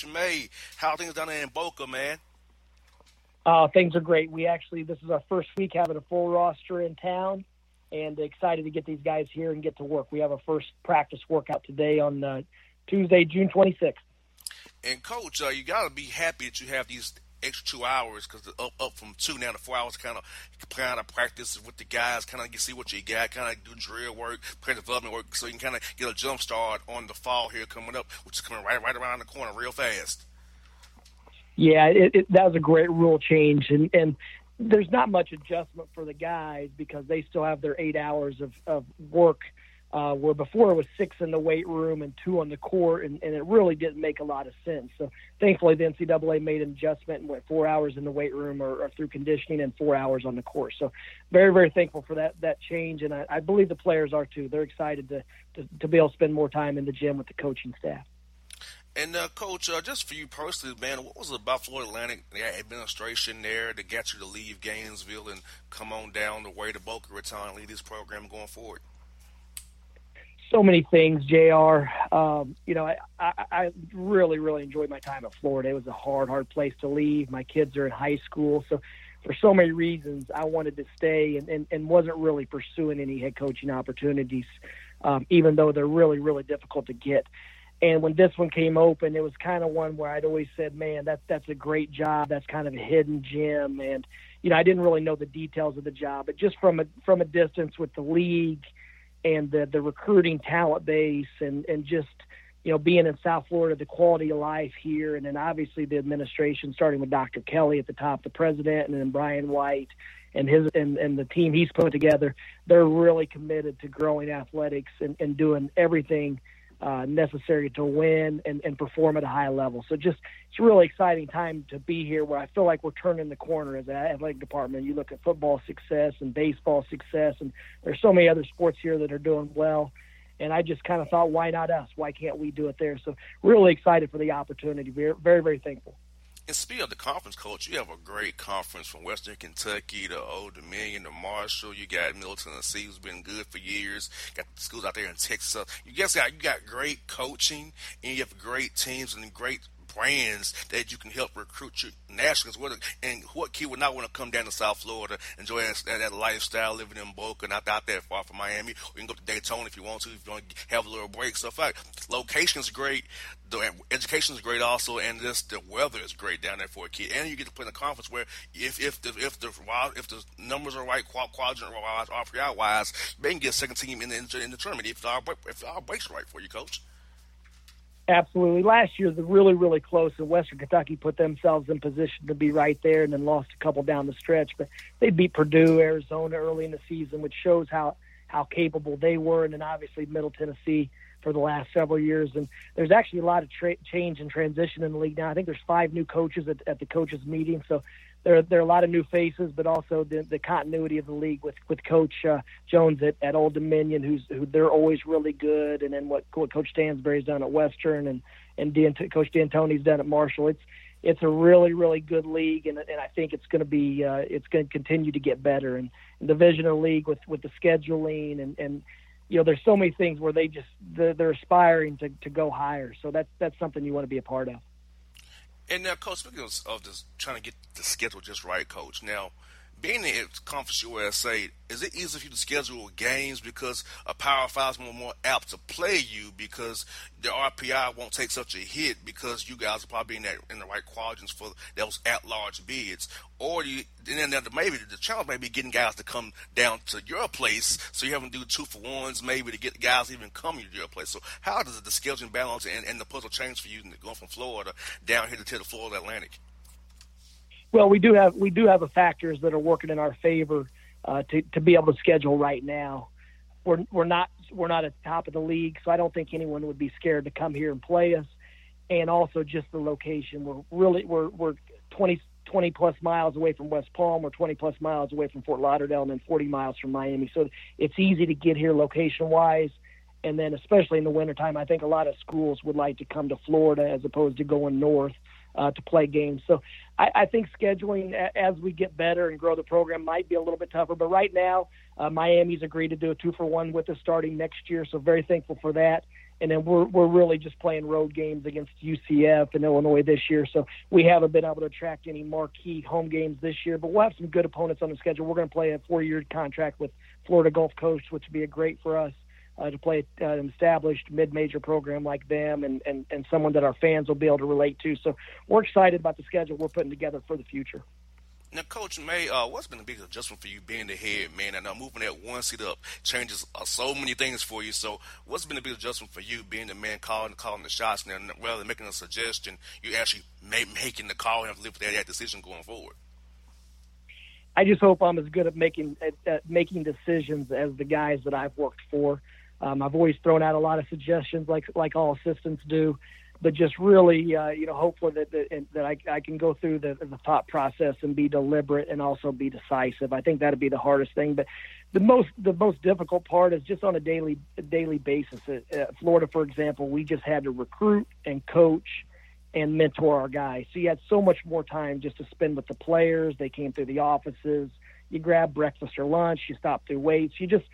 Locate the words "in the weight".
41.20-41.66, 47.96-48.34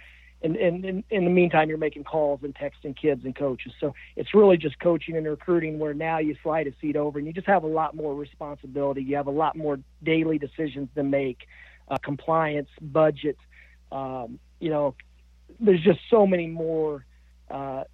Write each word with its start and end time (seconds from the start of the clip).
and, 0.43 0.56
in 0.56 1.25
the 1.25 1.31
meantime, 1.31 1.69
you're 1.69 1.79
making 1.79 2.05
calls 2.05 2.41
and 2.43 2.55
texting 2.55 2.97
kids 2.97 3.25
and 3.25 3.35
coaches. 3.35 3.73
So 3.81 3.94
it's 4.17 4.35
really 4.35 4.56
just 4.56 4.79
coaching 4.79 5.17
and 5.17 5.27
recruiting 5.27 5.79
where 5.79 5.94
now 5.94 6.19
you 6.19 6.37
slide 6.43 6.67
a 6.67 6.73
seat 6.81 6.97
over 6.97 7.19
and 7.19 7.27
you 7.27 7.33
just 7.33 7.47
have 7.47 7.65
a 7.65 7.69
lot 7.69 7.94
more 7.94 8.15
responsibility. 8.15 9.03
You 9.03 9.17
have 9.17 9.27
a 9.27 9.33
lot 9.33 9.56
more 9.56 9.79
daily 10.03 10.38
decisions 10.38 10.88
to 10.94 11.03
make, 11.03 11.47
uh, 11.88 11.99
compliance, 11.99 12.69
budget. 12.81 13.38
Um, 13.91 14.38
you 14.61 14.71
know, 14.71 14.94
there's 15.61 15.83
just 15.83 16.00
so 16.11 16.27
many 16.27 16.47
more 16.47 17.06
uh, 17.50 17.85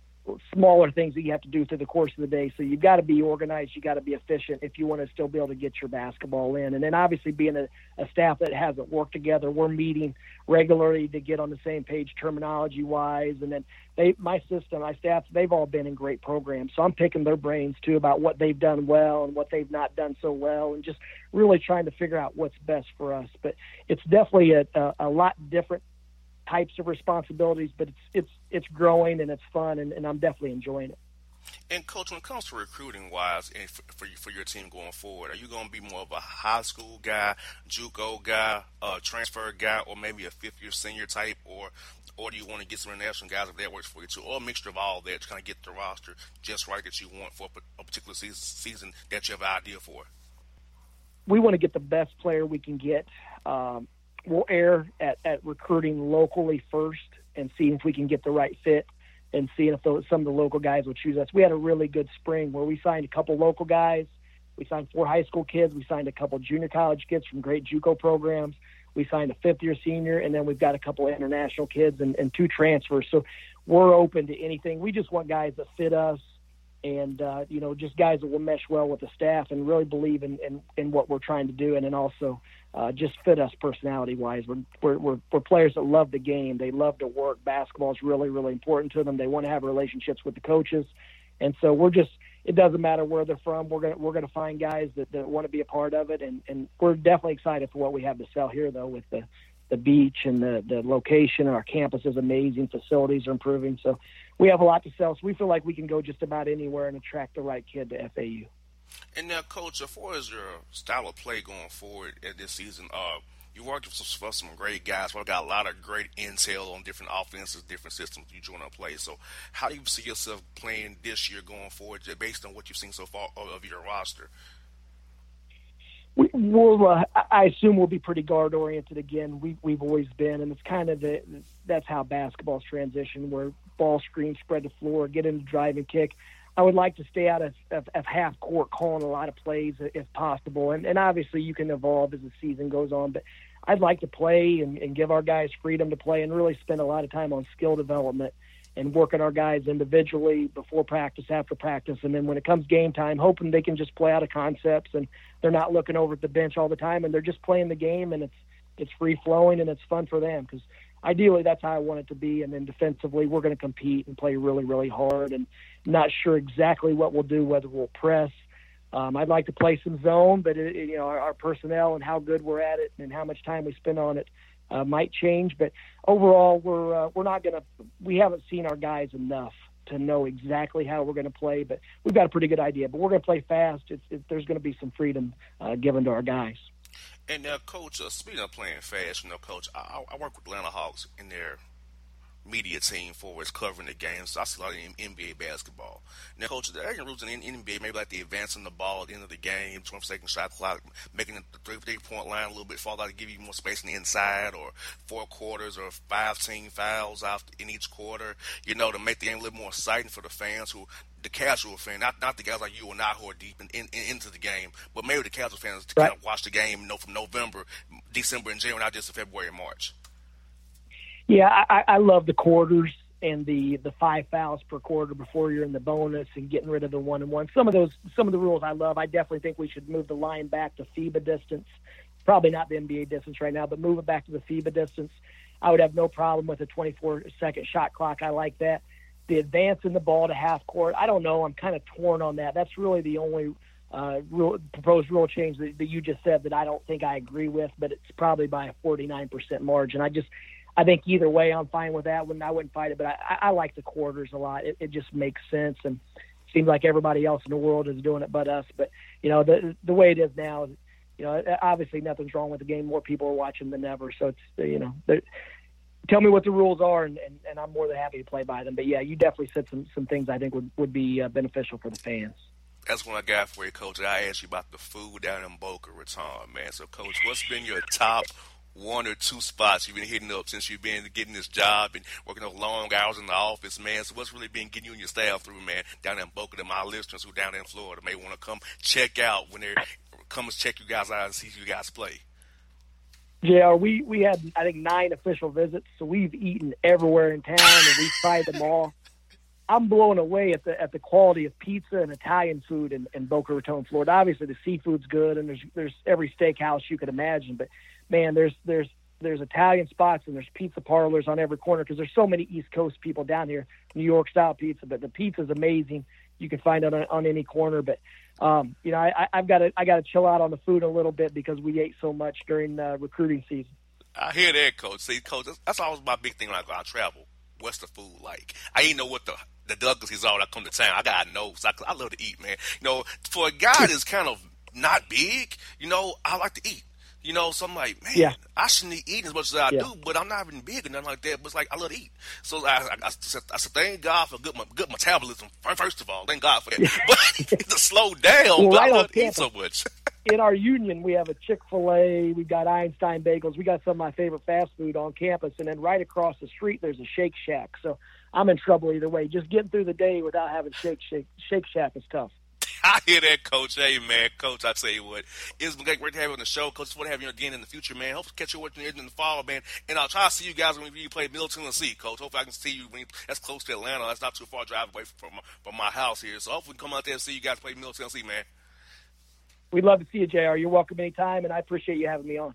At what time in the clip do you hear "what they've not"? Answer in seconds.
19.34-19.94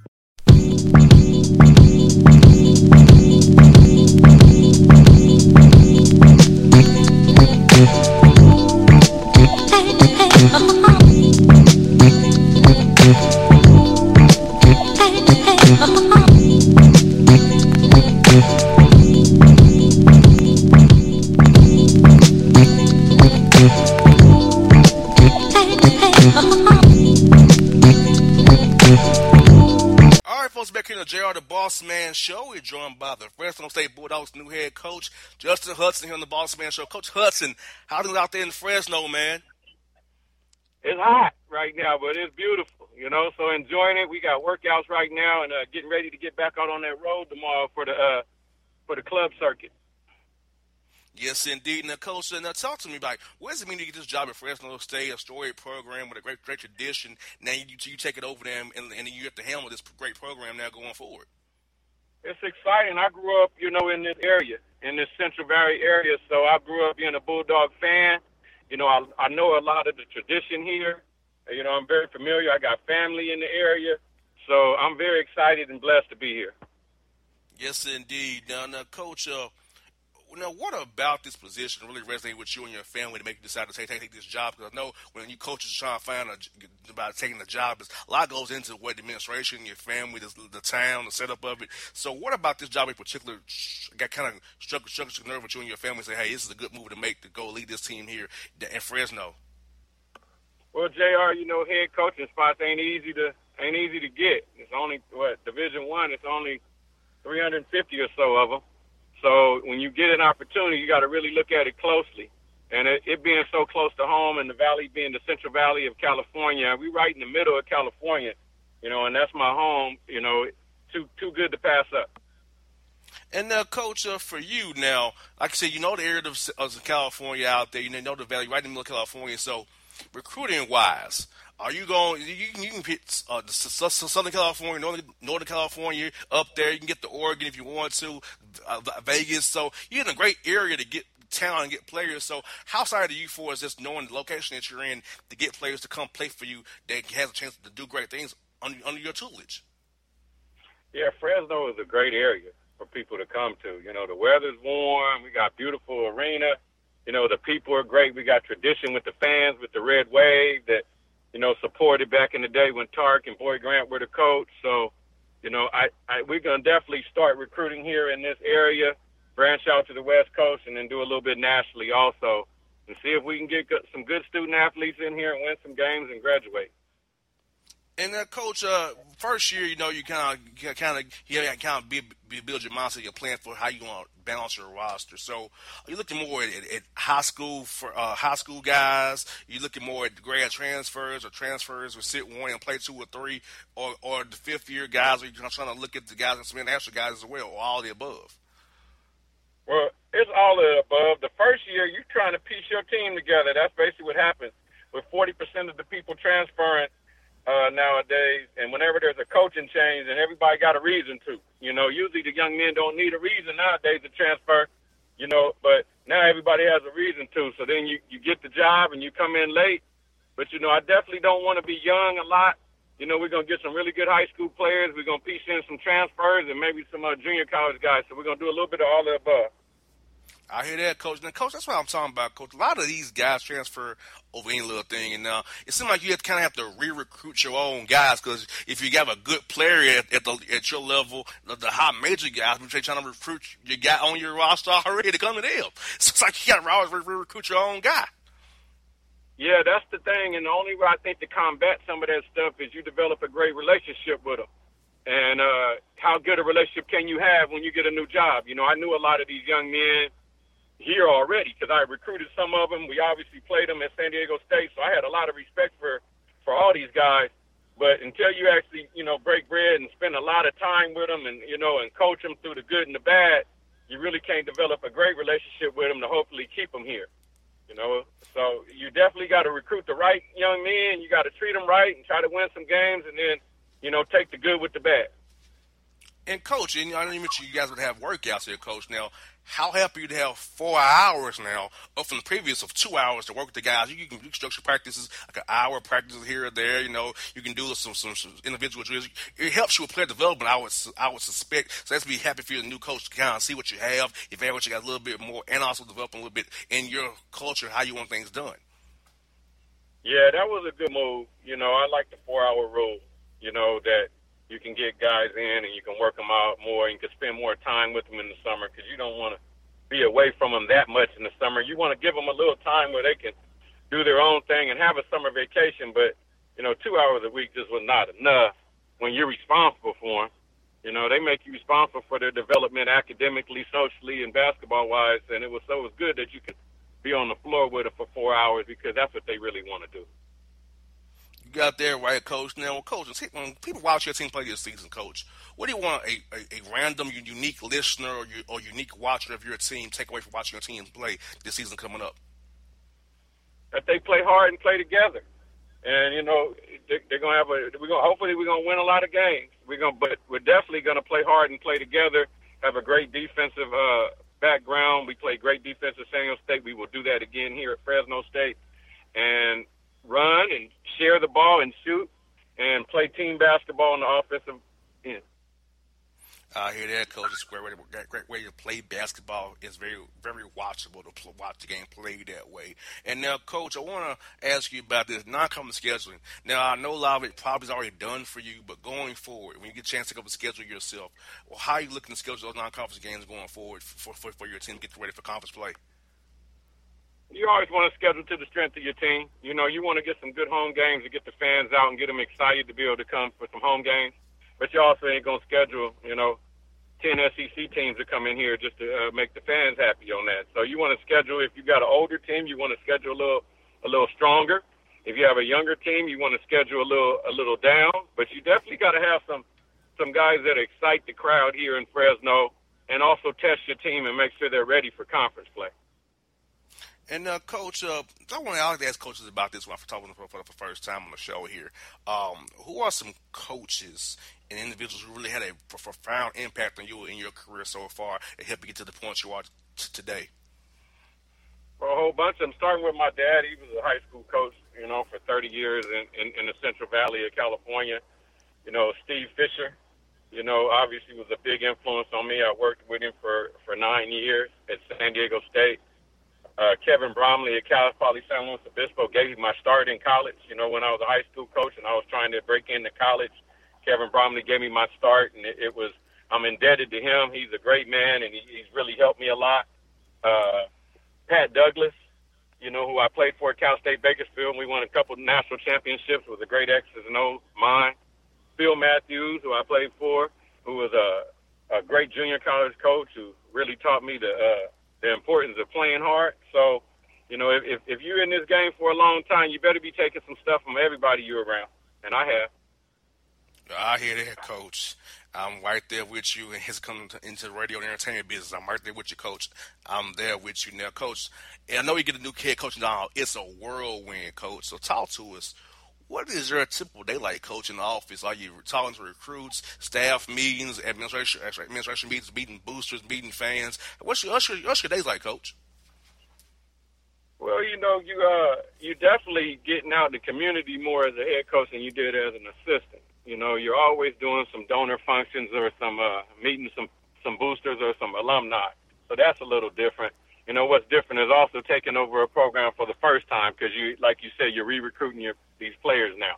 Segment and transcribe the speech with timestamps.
[7.81, 7.87] Hey
[10.17, 10.91] hey haha.
[14.97, 16.19] Hey hey haha.
[25.53, 26.60] Hey hey Oh
[31.05, 32.49] JR the Boss Man Show.
[32.49, 36.25] We're joined by the Fresno State Bulldogs' new head coach, Justin Hutson, here on the
[36.25, 36.85] Boss Man Show.
[36.85, 37.55] Coach Hutson,
[37.87, 39.41] how's it out there in Fresno, man?
[40.83, 43.31] It's hot right now, but it's beautiful, you know.
[43.37, 44.09] So enjoying it.
[44.09, 47.01] We got workouts right now, and uh, getting ready to get back out on that
[47.01, 48.21] road tomorrow for the uh,
[48.87, 49.71] for the club circuit.
[51.21, 51.85] Yes, indeed.
[51.85, 54.27] Now, coach, now talk to me about what does it mean to get this job
[54.27, 57.15] at Fresno State, a storied program with a great, great tradition.
[57.39, 60.19] Now you, you take it over them, and, and you have to handle this great
[60.19, 61.27] program now going forward.
[62.23, 62.97] It's exciting.
[62.97, 66.17] I grew up, you know, in this area, in this Central Valley area.
[66.27, 68.17] So I grew up being a Bulldog fan.
[68.71, 71.03] You know, I, I know a lot of the tradition here.
[71.51, 72.49] You know, I'm very familiar.
[72.49, 73.97] I got family in the area.
[74.47, 76.53] So I'm very excited and blessed to be here.
[77.59, 78.43] Yes, indeed.
[78.49, 79.49] Now, now Coach, uh,
[80.39, 83.43] now what about this position really resonated with you and your family to make you
[83.43, 84.55] decide to take, take, take this job?
[84.55, 88.11] Because I know when you coaches trying to find a, about taking the job, a
[88.11, 91.69] lot goes into what administration, your family, the, the town, the setup of it.
[91.93, 93.39] So what about this job in particular
[93.97, 96.03] got kind of struck, struck nerve with you and your family?
[96.03, 98.27] Say, hey, this is a good move to make to go lead this team here
[98.61, 99.35] in Fresno.
[100.73, 104.47] Well, Jr., you know, head coaching spots ain't easy to ain't easy to get.
[104.57, 106.11] It's only what Division One.
[106.11, 106.61] It's only
[107.23, 108.61] 350 or so of them.
[109.21, 112.29] So when you get an opportunity, you got to really look at it closely.
[112.71, 115.87] And it, it being so close to home, and the valley being the Central Valley
[115.87, 118.33] of California, we right in the middle of California,
[118.81, 119.97] you know, and that's my home.
[120.07, 120.45] You know,
[120.93, 122.17] too too good to pass up.
[123.33, 126.49] And now, Coach, uh, for you now, like I said, you know the area of,
[126.57, 127.81] of California out there.
[127.81, 129.37] You know the valley right in the middle of California.
[129.37, 129.67] So,
[130.13, 131.27] recruiting wise,
[131.61, 132.21] are you going?
[132.21, 136.71] You can, you can hit uh, Southern California, Northern, Northern California, up there.
[136.71, 138.19] You can get to Oregon if you want to,
[138.67, 139.45] uh, Vegas.
[139.45, 142.23] So you're in a great area to get talent and get players.
[142.23, 145.35] So how excited are you for is just knowing the location that you're in to
[145.35, 148.35] get players to come play for you that has a chance to do great things
[148.61, 149.63] under, under your tutelage?
[150.93, 153.79] Yeah, Fresno is a great area for people to come to.
[153.85, 155.23] You know, the weather's warm.
[155.23, 156.53] We got beautiful arena.
[157.05, 158.15] You know, the people are great.
[158.15, 160.83] We got tradition with the fans, with the red wave that–
[161.33, 164.47] you know, supported back in the day when Tark and Boyd Grant were the coach.
[164.61, 164.91] So,
[165.41, 168.93] you know, I, I we're gonna definitely start recruiting here in this area,
[169.35, 172.47] branch out to the West Coast, and then do a little bit nationally also,
[172.87, 175.75] and see if we can get some good student athletes in here and win some
[175.75, 176.71] games and graduate.
[177.97, 181.83] And uh, coach, uh, first year, you know, you kind of, kind of, you kind
[181.83, 184.69] of be, be build your mindset, your plan for how you want to balance your
[184.69, 185.17] roster.
[185.17, 185.51] So,
[185.87, 189.25] you're looking more at, at high school for uh, high school guys?
[189.47, 193.05] You're looking more at grad transfers or transfers with sit one and play two or
[193.11, 193.41] three,
[193.75, 195.21] or or the fifth year guys?
[195.21, 197.59] Are you trying to look at the guys and some international guys as well, or
[197.59, 198.37] all the above?
[199.67, 201.21] Well, it's all of the above.
[201.21, 203.53] The first year, you're trying to piece your team together.
[203.53, 204.53] That's basically what happens.
[204.93, 206.89] With 40% of the people transferring
[207.47, 208.47] uh, nowadays.
[208.57, 212.21] And whenever there's a coaching change, and everybody got a reason to, you know, usually
[212.21, 214.67] the young men don't need a reason nowadays to transfer,
[215.17, 217.51] you know, but now everybody has a reason to.
[217.57, 219.81] So then you you get the job and you come in late.
[220.35, 222.57] But you know, I definitely don't want to be young a lot.
[222.99, 224.93] You know, we're gonna get some really good high school players.
[224.95, 228.03] We're gonna piece in some transfers and maybe some uh, junior college guys.
[228.09, 229.51] So we're gonna do a little bit of all the above.
[230.53, 231.23] I hear that, coach.
[231.23, 232.53] Now, coach, that's what I'm talking about, coach.
[232.53, 233.95] A lot of these guys transfer
[234.33, 236.53] over any little thing, and uh, it seems like you have to kind of have
[236.53, 240.37] to re-recruit your own guys because if you have a good player at, at, the
[240.53, 243.97] at your level, the, the high major guys, which they trying to recruit your guy
[243.97, 245.51] on your roster already to come to them.
[245.99, 248.05] So it's like you got to always re-recruit your own guy.
[249.37, 252.23] Yeah, that's the thing, and the only way I think to combat some of that
[252.31, 254.51] stuff is you develop a great relationship with them.
[255.07, 258.43] And uh, how good a relationship can you have when you get a new job?
[258.45, 260.09] You know, I knew a lot of these young men
[260.81, 262.87] here already because I recruited some of them.
[262.87, 265.73] We obviously played them at San Diego State, so I had a lot of respect
[265.79, 266.01] for
[266.43, 267.29] for all these guys.
[267.77, 271.07] But until you actually, you know, break bread and spend a lot of time with
[271.07, 273.45] them, and you know, and coach them through the good and the bad,
[273.87, 277.07] you really can't develop a great relationship with them to hopefully keep them here.
[277.69, 280.99] You know, so you definitely got to recruit the right young men.
[280.99, 283.37] You got to treat them right and try to win some games, and then,
[283.81, 285.07] you know, take the good with the bad.
[286.27, 288.89] And coach, and I know you mentioned you guys would have workouts here, coach.
[288.89, 289.09] Now,
[289.43, 293.25] how happy you to have four hours now, up from the previous of two hours
[293.25, 293.91] to work with the guys.
[293.91, 296.81] You can do structure practices, like an hour practices here or there.
[296.81, 299.09] You know, you can do some some, some individual drills.
[299.37, 300.49] It helps you with player development.
[300.49, 301.87] I would I would suspect.
[301.87, 304.13] So let's be happy for your new coach to kind of see what you have,
[304.31, 306.87] evaluate what you got a little bit more, and also develop a little bit in
[306.87, 308.55] your culture how you want things done.
[310.03, 311.27] Yeah, that was a good move.
[311.43, 312.99] You know, I like the four hour rule.
[313.39, 314.07] You know that
[314.51, 317.15] you can get guys in and you can work them out more and you can
[317.15, 319.39] spend more time with them in the summer because you don't want to
[319.87, 321.61] be away from them that much in the summer.
[321.61, 323.31] You want to give them a little time where they can
[323.89, 325.95] do their own thing and have a summer vacation.
[325.95, 326.19] But,
[326.57, 328.55] you know, two hours a week just was not enough
[328.99, 330.31] when you're responsible for them.
[330.83, 335.21] You know, they make you responsible for their development academically, socially, and basketball wise.
[335.29, 336.55] And it was so it was good that you could
[337.03, 339.83] be on the floor with them for four hours because that's what they really want
[339.83, 340.05] to do.
[341.51, 342.55] You got there, right, coach?
[342.55, 346.01] Now, coach, when people watch your team play this season, coach, what do you want
[346.07, 350.21] a, a, a random, unique listener or, or unique watcher of your team take away
[350.21, 352.15] from watching your team play this season coming up?
[353.73, 355.23] That they play hard and play together,
[355.83, 356.55] and you know
[356.87, 357.77] they're, they're gonna have a.
[357.81, 359.51] We're gonna hopefully we're gonna win a lot of games.
[359.67, 362.27] We're gonna, but we're definitely gonna play hard and play together.
[362.61, 364.07] Have a great defensive uh,
[364.39, 365.05] background.
[365.05, 366.63] We play great defense at San Diego State.
[366.63, 368.55] We will do that again here at Fresno State,
[369.15, 369.65] and
[370.03, 372.09] run and share the ball and shoot
[372.57, 374.61] and play team basketball on the offensive
[375.05, 375.21] end.
[376.53, 377.29] I hear that, coach.
[377.31, 379.55] It's a great way, to, great way to play basketball.
[379.61, 382.75] It's very, very watchable to watch the game played that way.
[383.05, 386.19] And now, coach, I want to ask you about this non-conference scheduling.
[386.43, 389.15] Now, I know a lot of it probably is already done for you, but going
[389.15, 391.11] forward, when you get a chance to go and schedule yourself,
[391.49, 394.45] well, how are you looking to schedule those non-conference games going forward for, for, for
[394.45, 395.71] your team to get ready for conference play?
[397.33, 399.27] You always want to schedule to the strength of your team.
[399.41, 401.89] You know, you want to get some good home games to get the fans out
[401.89, 404.13] and get them excited to be able to come for some home games.
[404.59, 406.37] But you also ain't gonna schedule, you know,
[407.01, 410.25] ten SEC teams to come in here just to uh, make the fans happy on
[410.27, 410.45] that.
[410.53, 411.39] So you want to schedule.
[411.39, 413.43] If you got an older team, you want to schedule a little
[413.83, 414.61] a little stronger.
[415.03, 417.91] If you have a younger team, you want to schedule a little a little down.
[418.15, 419.43] But you definitely got to have some
[419.97, 422.53] some guys that excite the crowd here in Fresno,
[422.89, 425.69] and also test your team and make sure they're ready for conference play.
[427.11, 430.29] And uh, coach, uh, I want to ask coaches about this when I'm talking for,
[430.29, 431.69] for the first time on the show here.
[432.07, 434.15] Um, who are some coaches
[434.49, 438.17] and individuals who really had a profound impact on you in your career so far
[438.39, 440.29] and helped you get to the point you are t- today?
[441.81, 442.37] Well, a whole bunch.
[442.39, 443.43] I'm starting with my dad.
[443.43, 446.53] He was a high school coach, you know, for 30 years in, in, in the
[446.63, 447.99] Central Valley of California.
[448.65, 449.75] You know, Steve Fisher,
[450.31, 452.39] you know, obviously was a big influence on me.
[452.39, 455.81] I worked with him for, for nine years at San Diego State
[456.61, 460.37] uh, Kevin Bromley at Cal Poly San Luis Obispo gave me my start in college.
[460.47, 462.69] You know, when I was a high school coach and I was trying to break
[462.69, 463.33] into college,
[463.83, 465.89] Kevin Bromley gave me my start, and it, it was
[466.29, 467.33] I'm indebted to him.
[467.33, 469.65] He's a great man, and he, he's really helped me a lot.
[470.23, 470.69] Uh,
[471.27, 471.97] Pat Douglas,
[472.61, 475.15] you know, who I played for at Cal State Bakersfield, and we won a couple
[475.17, 477.93] national championships with a great X's and O's mine.
[478.55, 480.29] Phil Matthews, who I played for,
[480.63, 484.67] who was a, a great junior college coach who really taught me to uh,
[485.01, 486.33] the importance of playing hard.
[486.51, 486.83] So,
[487.29, 489.91] you know, if, if you're in this game for a long time, you better be
[489.91, 491.69] taking some stuff from everybody you're around.
[492.03, 492.49] And I have.
[493.77, 494.95] I hear that, Coach.
[495.33, 498.53] I'm right there with you, and he's coming into the radio entertainment business.
[498.53, 499.49] I'm right there with you, Coach.
[499.85, 501.29] I'm there with you now, Coach.
[501.69, 503.07] And I know you get a new head coach now.
[503.15, 504.65] It's a whirlwind, Coach.
[504.65, 505.55] So talk to us
[506.11, 508.21] what is your typical day like, coach, in the office?
[508.21, 513.79] Are you talking to recruits, staff meetings, administration administration meetings, meeting boosters, meeting fans?
[514.01, 515.55] What's your what's your, what's your days like, coach?
[517.39, 521.23] Well, you know, you uh, you definitely getting out in the community more as a
[521.23, 523.01] head coach than you did as an assistant.
[523.25, 526.89] You know, you're always doing some donor functions or some uh, meeting some
[527.23, 528.67] some boosters or some alumni.
[529.07, 530.13] So that's a little different
[530.47, 533.75] you know what's different is also taking over a program for the first time because
[533.75, 536.37] you, like you said, you're re-recruiting your these players now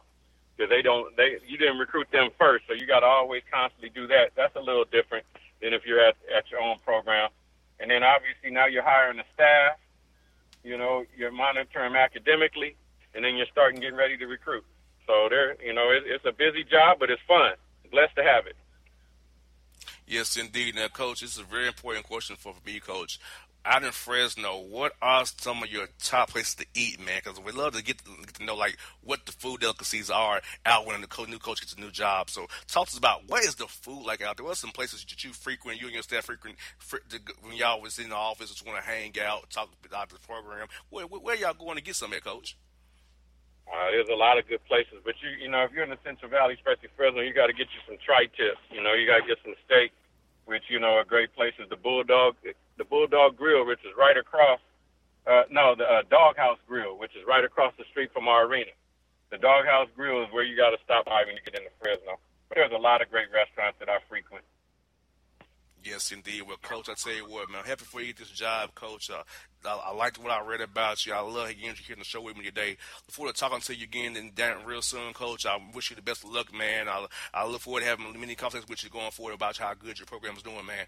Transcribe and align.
because 0.56 0.70
they 0.70 0.82
don't 0.82 1.16
they 1.16 1.38
you 1.48 1.58
didn't 1.58 1.78
recruit 1.78 2.08
them 2.12 2.30
first, 2.38 2.66
so 2.68 2.74
you 2.74 2.86
got 2.86 3.00
to 3.00 3.06
always 3.06 3.44
constantly 3.52 3.90
do 3.90 4.08
that. 4.08 4.32
That's 4.36 4.56
a 4.56 4.62
little 4.62 4.86
different 4.86 5.26
than 5.62 5.74
if 5.74 5.86
you're 5.86 6.02
at 6.02 6.16
at 6.36 6.50
your 6.52 6.62
own 6.62 6.78
program. 6.86 7.30
And 7.80 7.90
then 7.90 8.04
obviously 8.04 8.52
now 8.52 8.68
you're 8.68 8.84
hiring 8.84 9.20
a 9.20 9.26
staff. 9.34 9.78
You 10.64 10.78
know, 10.78 11.06
you're 11.18 11.32
monitoring 11.32 11.96
academically, 11.96 12.76
and 13.14 13.24
then 13.24 13.36
you're 13.36 13.48
starting 13.52 13.82
getting 13.82 13.98
ready 13.98 14.18
to 14.18 14.26
recruit. 14.28 14.64
So 15.06 15.28
there, 15.30 15.62
you 15.62 15.74
know, 15.74 15.90
it, 15.90 16.04
it's 16.06 16.24
a 16.26 16.32
busy 16.32 16.64
job, 16.64 17.00
but 17.00 17.10
it's 17.10 17.22
fun. 17.28 17.54
Blessed 17.92 18.16
to 18.16 18.24
have 18.24 18.48
it. 18.48 18.56
Yes, 20.08 20.38
indeed. 20.38 20.76
Now, 20.76 20.88
Coach, 20.88 21.20
this 21.20 21.34
is 21.34 21.40
a 21.40 21.44
very 21.44 21.68
important 21.68 22.06
question 22.06 22.38
for 22.38 22.54
me, 22.66 22.80
Coach 22.80 23.20
out 23.66 23.84
in 23.84 23.92
Fresno, 23.92 24.60
what 24.60 24.94
are 25.02 25.26
some 25.26 25.64
of 25.64 25.70
your 25.70 25.88
top 26.00 26.30
places 26.30 26.56
to 26.56 26.66
eat, 26.74 27.00
man? 27.00 27.22
Because 27.24 27.40
we 27.40 27.52
love 27.52 27.74
to 27.74 27.84
get, 27.84 28.00
to 28.00 28.12
get 28.20 28.34
to 28.36 28.44
know 28.44 28.56
like 28.56 28.78
what 29.02 29.26
the 29.26 29.32
food 29.32 29.62
delicacies 29.62 30.10
are 30.10 30.42
out 30.66 30.86
when 30.86 31.00
the 31.02 31.08
co- 31.08 31.26
new 31.26 31.40
coach 31.40 31.62
gets 31.62 31.74
a 31.74 31.80
new 31.80 31.92
job. 31.92 32.30
So 32.30 32.48
talk 32.68 32.88
to 32.88 32.94
us 32.94 32.98
about 32.98 33.22
what 33.28 33.44
is 33.44 33.56
the 33.56 33.68
food 33.68 34.06
like 34.06 34.22
out 34.22 34.38
there. 34.38 34.46
What 34.46 34.54
are 34.54 34.56
some 34.56 34.72
places 34.72 35.06
that 35.10 35.24
you 35.24 35.32
frequent, 35.32 35.80
you 35.80 35.88
and 35.88 35.94
your 35.94 36.04
staff 36.04 36.26
frequent 36.26 36.58
fr- 36.78 36.98
to, 37.10 37.20
when 37.42 37.56
y'all 37.56 37.82
was 37.82 38.00
in 38.00 38.10
the 38.10 38.16
office, 38.16 38.50
just 38.50 38.66
want 38.66 38.84
to 38.84 38.90
hang 38.90 39.14
out, 39.24 39.50
talk 39.50 39.70
about 39.86 40.10
the 40.10 40.20
program. 40.20 40.68
Where, 40.90 41.06
where, 41.06 41.22
where 41.22 41.36
y'all 41.36 41.54
going 41.54 41.78
to 41.78 41.84
get 41.84 41.96
some 41.96 42.14
at, 42.14 42.24
Coach? 42.24 42.58
Uh, 43.66 43.92
there's 43.92 44.10
a 44.10 44.16
lot 44.16 44.38
of 44.38 44.46
good 44.48 44.64
places, 44.66 45.00
but 45.06 45.16
you 45.24 45.30
you 45.40 45.50
know 45.50 45.64
if 45.64 45.72
you're 45.72 45.86
in 45.86 45.90
the 45.90 45.98
Central 46.04 46.30
Valley, 46.30 46.54
especially 46.54 46.90
Fresno, 46.98 47.22
you 47.22 47.34
got 47.34 47.48
to 47.48 47.54
get 47.54 47.72
you 47.72 47.80
some 47.88 47.96
tri-tips. 48.04 48.60
You 48.70 48.84
know, 48.84 48.92
you 48.92 49.08
got 49.08 49.24
to 49.24 49.26
get 49.26 49.38
some 49.42 49.56
steak 49.66 49.94
which 50.46 50.64
you 50.70 50.80
know 50.80 51.00
a 51.00 51.06
great 51.06 51.34
place 51.36 51.54
is 51.60 51.70
the 51.70 51.76
Bulldog, 51.76 52.36
Bulldog 52.94 53.36
Grill, 53.36 53.66
which 53.66 53.80
is 53.80 53.90
right 53.98 54.16
across. 54.16 54.60
Uh, 55.26 55.50
no, 55.50 55.74
the 55.74 55.84
uh, 55.84 56.04
Doghouse 56.12 56.60
Grill, 56.68 57.00
which 57.00 57.16
is 57.16 57.26
right 57.28 57.44
across 57.44 57.74
the 57.80 57.86
street 57.90 58.14
from 58.14 58.28
our 58.28 58.46
arena. 58.46 58.70
The 59.32 59.40
Doghouse 59.40 59.88
Grill 59.96 60.22
is 60.22 60.28
where 60.32 60.44
you 60.44 60.56
got 60.56 60.70
to 60.70 60.78
stop 60.86 61.06
by 61.06 61.24
when 61.26 61.34
you 61.34 61.42
get 61.44 61.56
into 61.56 61.72
Fresno. 61.82 62.20
But 62.50 62.56
there's 62.58 62.72
a 62.72 62.78
lot 62.78 63.02
of 63.02 63.10
great 63.10 63.34
restaurants 63.34 63.80
that 63.80 63.90
I 63.90 63.98
frequent. 64.08 64.46
Yes, 65.84 66.12
indeed. 66.12 66.44
Well, 66.44 66.58
Coach, 66.62 66.88
I 66.88 66.94
tell 66.94 67.14
you 67.14 67.28
what, 67.28 67.50
man, 67.50 67.62
I'm 67.62 67.66
happy 67.66 67.84
for 67.84 68.00
you 68.00 68.08
get 68.14 68.18
this 68.18 68.30
job, 68.30 68.76
Coach. 68.76 69.10
Uh, 69.10 69.24
I, 69.66 69.90
I 69.90 69.92
liked 69.96 70.20
what 70.20 70.32
I 70.32 70.46
read 70.46 70.62
about 70.62 71.04
you. 71.08 71.14
I 71.14 71.22
love 71.22 71.52
you 71.52 71.74
here 71.74 71.96
on 71.96 72.00
the 72.00 72.06
show 72.06 72.22
with 72.22 72.38
me 72.38 72.46
today. 72.46 72.78
Look 73.08 73.12
forward 73.12 73.34
to 73.34 73.40
talking 73.40 73.60
to 73.60 73.76
you 73.76 73.86
again 73.86 74.16
and 74.16 74.36
down 74.36 74.66
real 74.66 74.84
soon, 74.84 75.14
Coach. 75.14 75.48
I 75.48 75.58
wish 75.74 75.90
you 75.90 75.96
the 75.96 76.04
best 76.04 76.24
of 76.24 76.32
luck, 76.32 76.54
man. 76.54 76.88
I, 76.88 77.08
I 77.34 77.48
look 77.48 77.62
forward 77.62 77.82
to 77.82 77.88
having 77.88 78.20
many 78.20 78.36
conversations 78.36 78.70
with 78.70 78.84
you 78.84 78.92
going 78.92 79.10
forward 79.10 79.34
about 79.34 79.58
how 79.58 79.74
good 79.74 79.98
your 79.98 80.06
program 80.06 80.38
is 80.38 80.44
doing, 80.44 80.64
man. 80.68 80.86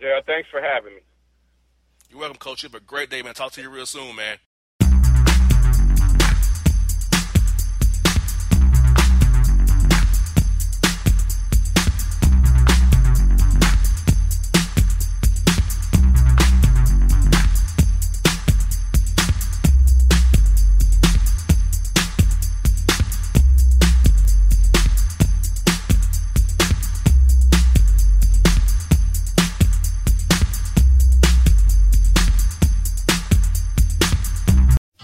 Yeah, 0.00 0.20
thanks 0.26 0.48
for 0.50 0.60
having 0.60 0.94
me. 0.94 1.00
You're 2.10 2.20
welcome, 2.20 2.38
Coach. 2.38 2.62
You 2.62 2.68
have 2.68 2.80
a 2.80 2.84
great 2.84 3.10
day, 3.10 3.22
man. 3.22 3.34
Talk 3.34 3.52
to 3.52 3.62
you 3.62 3.68
real 3.68 3.86
soon, 3.86 4.16
man. 4.16 4.38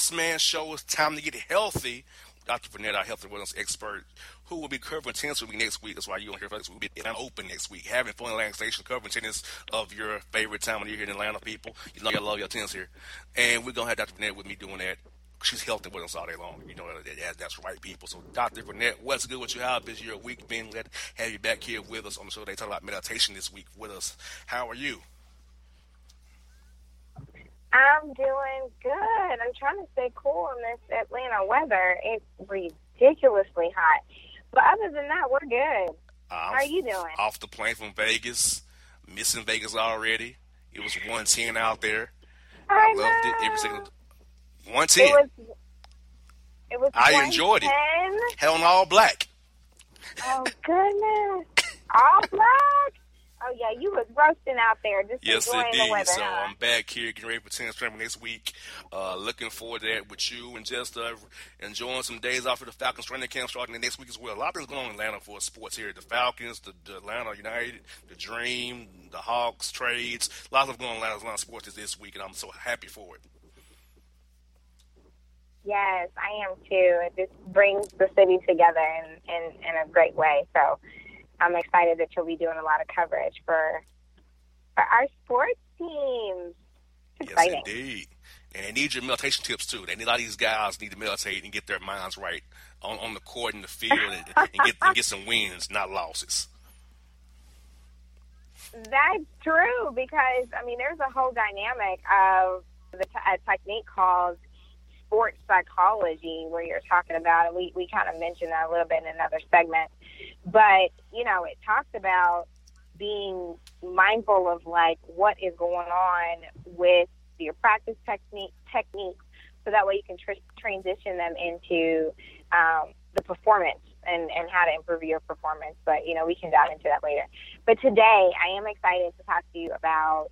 Boss 0.00 0.12
Man 0.12 0.38
Show. 0.38 0.72
It's 0.72 0.82
time 0.82 1.14
to 1.14 1.20
get 1.20 1.34
healthy. 1.34 2.06
Dr. 2.46 2.70
Vernette, 2.70 2.94
our 2.94 3.04
health 3.04 3.22
and 3.22 3.30
wellness 3.30 3.54
expert, 3.54 4.04
who 4.46 4.56
will 4.56 4.66
be 4.66 4.78
covering 4.78 5.12
tennis 5.12 5.42
with 5.42 5.50
me 5.50 5.58
next 5.58 5.82
week. 5.82 5.94
That's 5.94 6.08
why 6.08 6.16
you 6.16 6.30
don't 6.30 6.38
hear 6.38 6.48
from 6.48 6.60
us. 6.60 6.70
We'll 6.70 6.78
be 6.78 6.88
in 6.96 7.02
open 7.06 7.48
next 7.48 7.70
week, 7.70 7.84
having 7.84 8.14
fun 8.14 8.30
Atlantic 8.30 8.54
Station, 8.54 8.82
covering 8.88 9.10
tennis 9.10 9.42
of 9.74 9.92
your 9.92 10.20
favorite 10.32 10.62
time 10.62 10.80
when 10.80 10.88
you're 10.88 10.96
here 10.96 11.04
in 11.04 11.12
Atlanta, 11.12 11.38
people. 11.38 11.76
You 11.94 12.02
know, 12.02 12.12
I 12.14 12.18
love 12.18 12.38
your 12.38 12.48
tennis 12.48 12.72
here. 12.72 12.88
And 13.36 13.62
we're 13.62 13.72
going 13.72 13.88
to 13.88 13.88
have 13.90 13.98
Dr. 13.98 14.14
Vernette 14.14 14.36
with 14.36 14.46
me 14.46 14.54
doing 14.54 14.78
that. 14.78 14.96
She's 15.42 15.62
healthy 15.62 15.90
with 15.92 16.02
us 16.02 16.14
all 16.14 16.24
day 16.24 16.36
long. 16.38 16.62
You 16.66 16.76
know, 16.76 16.86
that, 17.04 17.36
that's 17.36 17.62
right, 17.62 17.78
people. 17.78 18.08
So, 18.08 18.22
Dr. 18.32 18.62
Vernette, 18.62 19.02
what's 19.02 19.26
good 19.26 19.38
with 19.38 19.54
you? 19.54 19.60
How 19.60 19.80
busy 19.80 20.06
your 20.06 20.16
week 20.16 20.48
been? 20.48 20.70
Glad 20.70 20.86
to 20.86 21.22
have 21.22 21.30
you 21.30 21.38
back 21.38 21.62
here 21.62 21.82
with 21.82 22.06
us 22.06 22.16
on 22.16 22.24
the 22.24 22.30
show. 22.30 22.46
They 22.46 22.54
talk 22.54 22.68
about 22.68 22.82
meditation 22.82 23.34
this 23.34 23.52
week 23.52 23.66
with 23.76 23.90
us. 23.90 24.16
How 24.46 24.66
are 24.66 24.74
you? 24.74 25.00
I'm 27.72 28.12
doing 28.14 28.70
good. 28.82 28.92
I'm 28.92 29.52
trying 29.58 29.78
to 29.84 29.90
stay 29.92 30.10
cool 30.14 30.48
in 30.56 30.62
this 30.62 30.98
Atlanta 31.00 31.46
weather. 31.46 31.96
It's 32.04 32.24
ridiculously 32.48 33.72
hot. 33.76 34.02
But 34.52 34.64
other 34.72 34.92
than 34.92 35.08
that, 35.08 35.30
we're 35.30 35.38
good. 35.40 35.94
How 36.28 36.52
are 36.54 36.64
you 36.64 36.82
doing? 36.82 37.14
Off 37.18 37.38
the 37.38 37.46
plane 37.46 37.74
from 37.74 37.92
Vegas. 37.94 38.62
Missing 39.12 39.44
Vegas 39.44 39.74
already. 39.74 40.36
It 40.72 40.80
was 40.80 40.94
110 40.94 41.56
out 41.56 41.80
there. 41.80 42.12
I, 42.68 42.94
I 42.96 43.00
loved 43.00 43.26
it 43.26 43.44
every 43.44 43.58
single 43.58 43.80
110. 44.64 45.06
It 45.06 45.10
was. 45.10 45.28
It 46.70 46.80
was. 46.80 46.90
I 46.94 47.24
enjoyed 47.24 47.62
it. 47.64 47.66
110. 47.66 48.38
Hell 48.38 48.56
in 48.56 48.62
all 48.62 48.86
black. 48.86 49.26
Oh 50.24 50.44
goodness! 50.62 51.66
All 51.94 52.20
black. 52.30 52.99
Oh 53.42 53.54
yeah, 53.58 53.78
you 53.80 53.90
was 53.90 54.06
roasting 54.14 54.56
out 54.60 54.76
there, 54.82 55.02
just 55.02 55.24
Yes, 55.26 55.46
enjoying 55.46 55.66
indeed. 55.72 55.86
the 55.88 55.90
weather. 55.92 56.04
so 56.04 56.20
huh? 56.22 56.46
I'm 56.48 56.54
back 56.56 56.90
here 56.90 57.10
getting 57.12 57.26
ready 57.28 57.40
for 57.40 57.48
tennis 57.50 57.74
tournament 57.74 58.02
next 58.02 58.20
week. 58.20 58.52
Uh, 58.92 59.16
looking 59.16 59.48
forward 59.48 59.80
to 59.80 59.88
that 59.94 60.10
with 60.10 60.30
you 60.30 60.56
and 60.56 60.66
just 60.66 60.96
uh, 60.98 61.14
enjoying 61.60 62.02
some 62.02 62.18
days 62.18 62.44
off 62.44 62.60
of 62.60 62.66
the 62.66 62.72
Falcons 62.72 63.06
training 63.06 63.28
camp 63.28 63.48
starting 63.48 63.72
the 63.72 63.78
next 63.78 63.98
week 63.98 64.10
as 64.10 64.18
well. 64.18 64.34
A 64.34 64.38
lot 64.38 64.48
of 64.50 64.54
things 64.56 64.66
going 64.68 64.80
on 64.80 64.86
in 64.86 64.92
Atlanta 64.92 65.20
for 65.20 65.40
sports 65.40 65.76
here. 65.76 65.90
The 65.94 66.02
Falcons, 66.02 66.60
the, 66.60 66.72
the 66.84 66.98
Atlanta 66.98 67.34
United, 67.34 67.80
the 68.08 68.14
Dream, 68.14 68.88
the 69.10 69.16
Hawks 69.18 69.72
trades. 69.72 70.28
Lots 70.50 70.68
of 70.68 70.76
going 70.78 70.90
on 70.90 70.96
in 70.98 71.02
Atlanta, 71.02 71.20
Atlanta 71.20 71.38
sports 71.38 71.72
this 71.72 71.98
week, 71.98 72.16
and 72.16 72.22
I'm 72.22 72.34
so 72.34 72.50
happy 72.50 72.88
for 72.88 73.16
it. 73.16 73.22
Yes, 75.64 76.08
I 76.16 76.48
am 76.50 76.56
too. 76.56 77.00
It 77.06 77.12
just 77.16 77.38
brings 77.52 77.86
the 77.98 78.08
city 78.16 78.38
together 78.48 78.80
in, 79.04 79.34
in, 79.34 79.42
in 79.60 79.76
a 79.84 79.88
great 79.90 80.14
way. 80.14 80.46
So 80.56 80.78
I'm 81.40 81.56
excited 81.56 81.98
that 81.98 82.08
you'll 82.16 82.26
be 82.26 82.36
doing 82.36 82.58
a 82.58 82.64
lot 82.64 82.80
of 82.80 82.88
coverage 82.88 83.42
for 83.44 83.82
for 84.74 84.84
our 84.84 85.06
sports 85.24 85.60
teams. 85.78 86.54
Yes, 87.20 87.30
exciting. 87.30 87.62
indeed. 87.66 88.06
And 88.54 88.66
they 88.66 88.72
need 88.72 88.94
your 88.94 89.04
meditation 89.04 89.44
tips 89.44 89.66
too. 89.66 89.84
They 89.86 89.94
need 89.94 90.04
a 90.04 90.06
lot 90.06 90.16
of 90.16 90.20
these 90.20 90.36
guys 90.36 90.80
need 90.80 90.92
to 90.92 90.98
meditate 90.98 91.44
and 91.44 91.52
get 91.52 91.66
their 91.66 91.78
minds 91.78 92.18
right 92.18 92.42
on, 92.82 92.98
on 92.98 93.14
the 93.14 93.20
court 93.20 93.54
and 93.54 93.62
the 93.62 93.68
field 93.68 93.98
and, 93.98 94.24
and 94.36 94.52
get 94.64 94.74
and 94.82 94.94
get 94.94 95.04
some 95.04 95.26
wins, 95.26 95.70
not 95.70 95.90
losses. 95.90 96.48
That's 98.72 99.24
true 99.42 99.92
because 99.94 100.48
I 100.58 100.64
mean, 100.64 100.78
there's 100.78 100.98
a 101.00 101.12
whole 101.12 101.32
dynamic 101.32 102.00
of 102.10 102.64
the 102.92 103.04
t- 103.04 103.34
a 103.34 103.38
technique 103.50 103.86
called 103.86 104.36
sports 105.06 105.38
psychology, 105.48 106.46
where 106.48 106.62
you're 106.62 106.82
talking 106.88 107.16
about, 107.16 107.48
and 107.48 107.56
we 107.56 107.72
we 107.74 107.88
kind 107.88 108.08
of 108.08 108.18
mentioned 108.20 108.50
that 108.50 108.68
a 108.68 108.70
little 108.70 108.86
bit 108.86 109.02
in 109.02 109.08
another 109.14 109.40
segment, 109.50 109.90
but 110.46 110.90
you 111.12 111.24
know, 111.24 111.44
it 111.44 111.58
talks 111.64 111.88
about 111.94 112.46
being 112.98 113.56
mindful 113.82 114.48
of 114.48 114.66
like 114.66 114.98
what 115.06 115.36
is 115.42 115.54
going 115.56 115.88
on 115.88 116.36
with 116.66 117.08
your 117.38 117.54
practice 117.54 117.96
technique 118.04 118.52
techniques, 118.70 119.24
so 119.64 119.70
that 119.70 119.86
way 119.86 119.94
you 119.94 120.02
can 120.06 120.16
tr- 120.18 120.40
transition 120.58 121.16
them 121.16 121.34
into 121.36 122.12
um, 122.52 122.92
the 123.14 123.22
performance 123.22 123.80
and, 124.06 124.30
and 124.30 124.48
how 124.50 124.64
to 124.64 124.74
improve 124.74 125.02
your 125.02 125.20
performance. 125.20 125.76
But, 125.84 126.06
you 126.06 126.14
know, 126.14 126.26
we 126.26 126.34
can 126.34 126.50
dive 126.50 126.70
into 126.72 126.84
that 126.84 127.02
later. 127.02 127.26
But 127.66 127.80
today, 127.80 128.30
I 128.42 128.56
am 128.56 128.66
excited 128.66 129.12
to 129.18 129.22
talk 129.24 129.44
to 129.52 129.58
you 129.58 129.72
about 129.72 130.28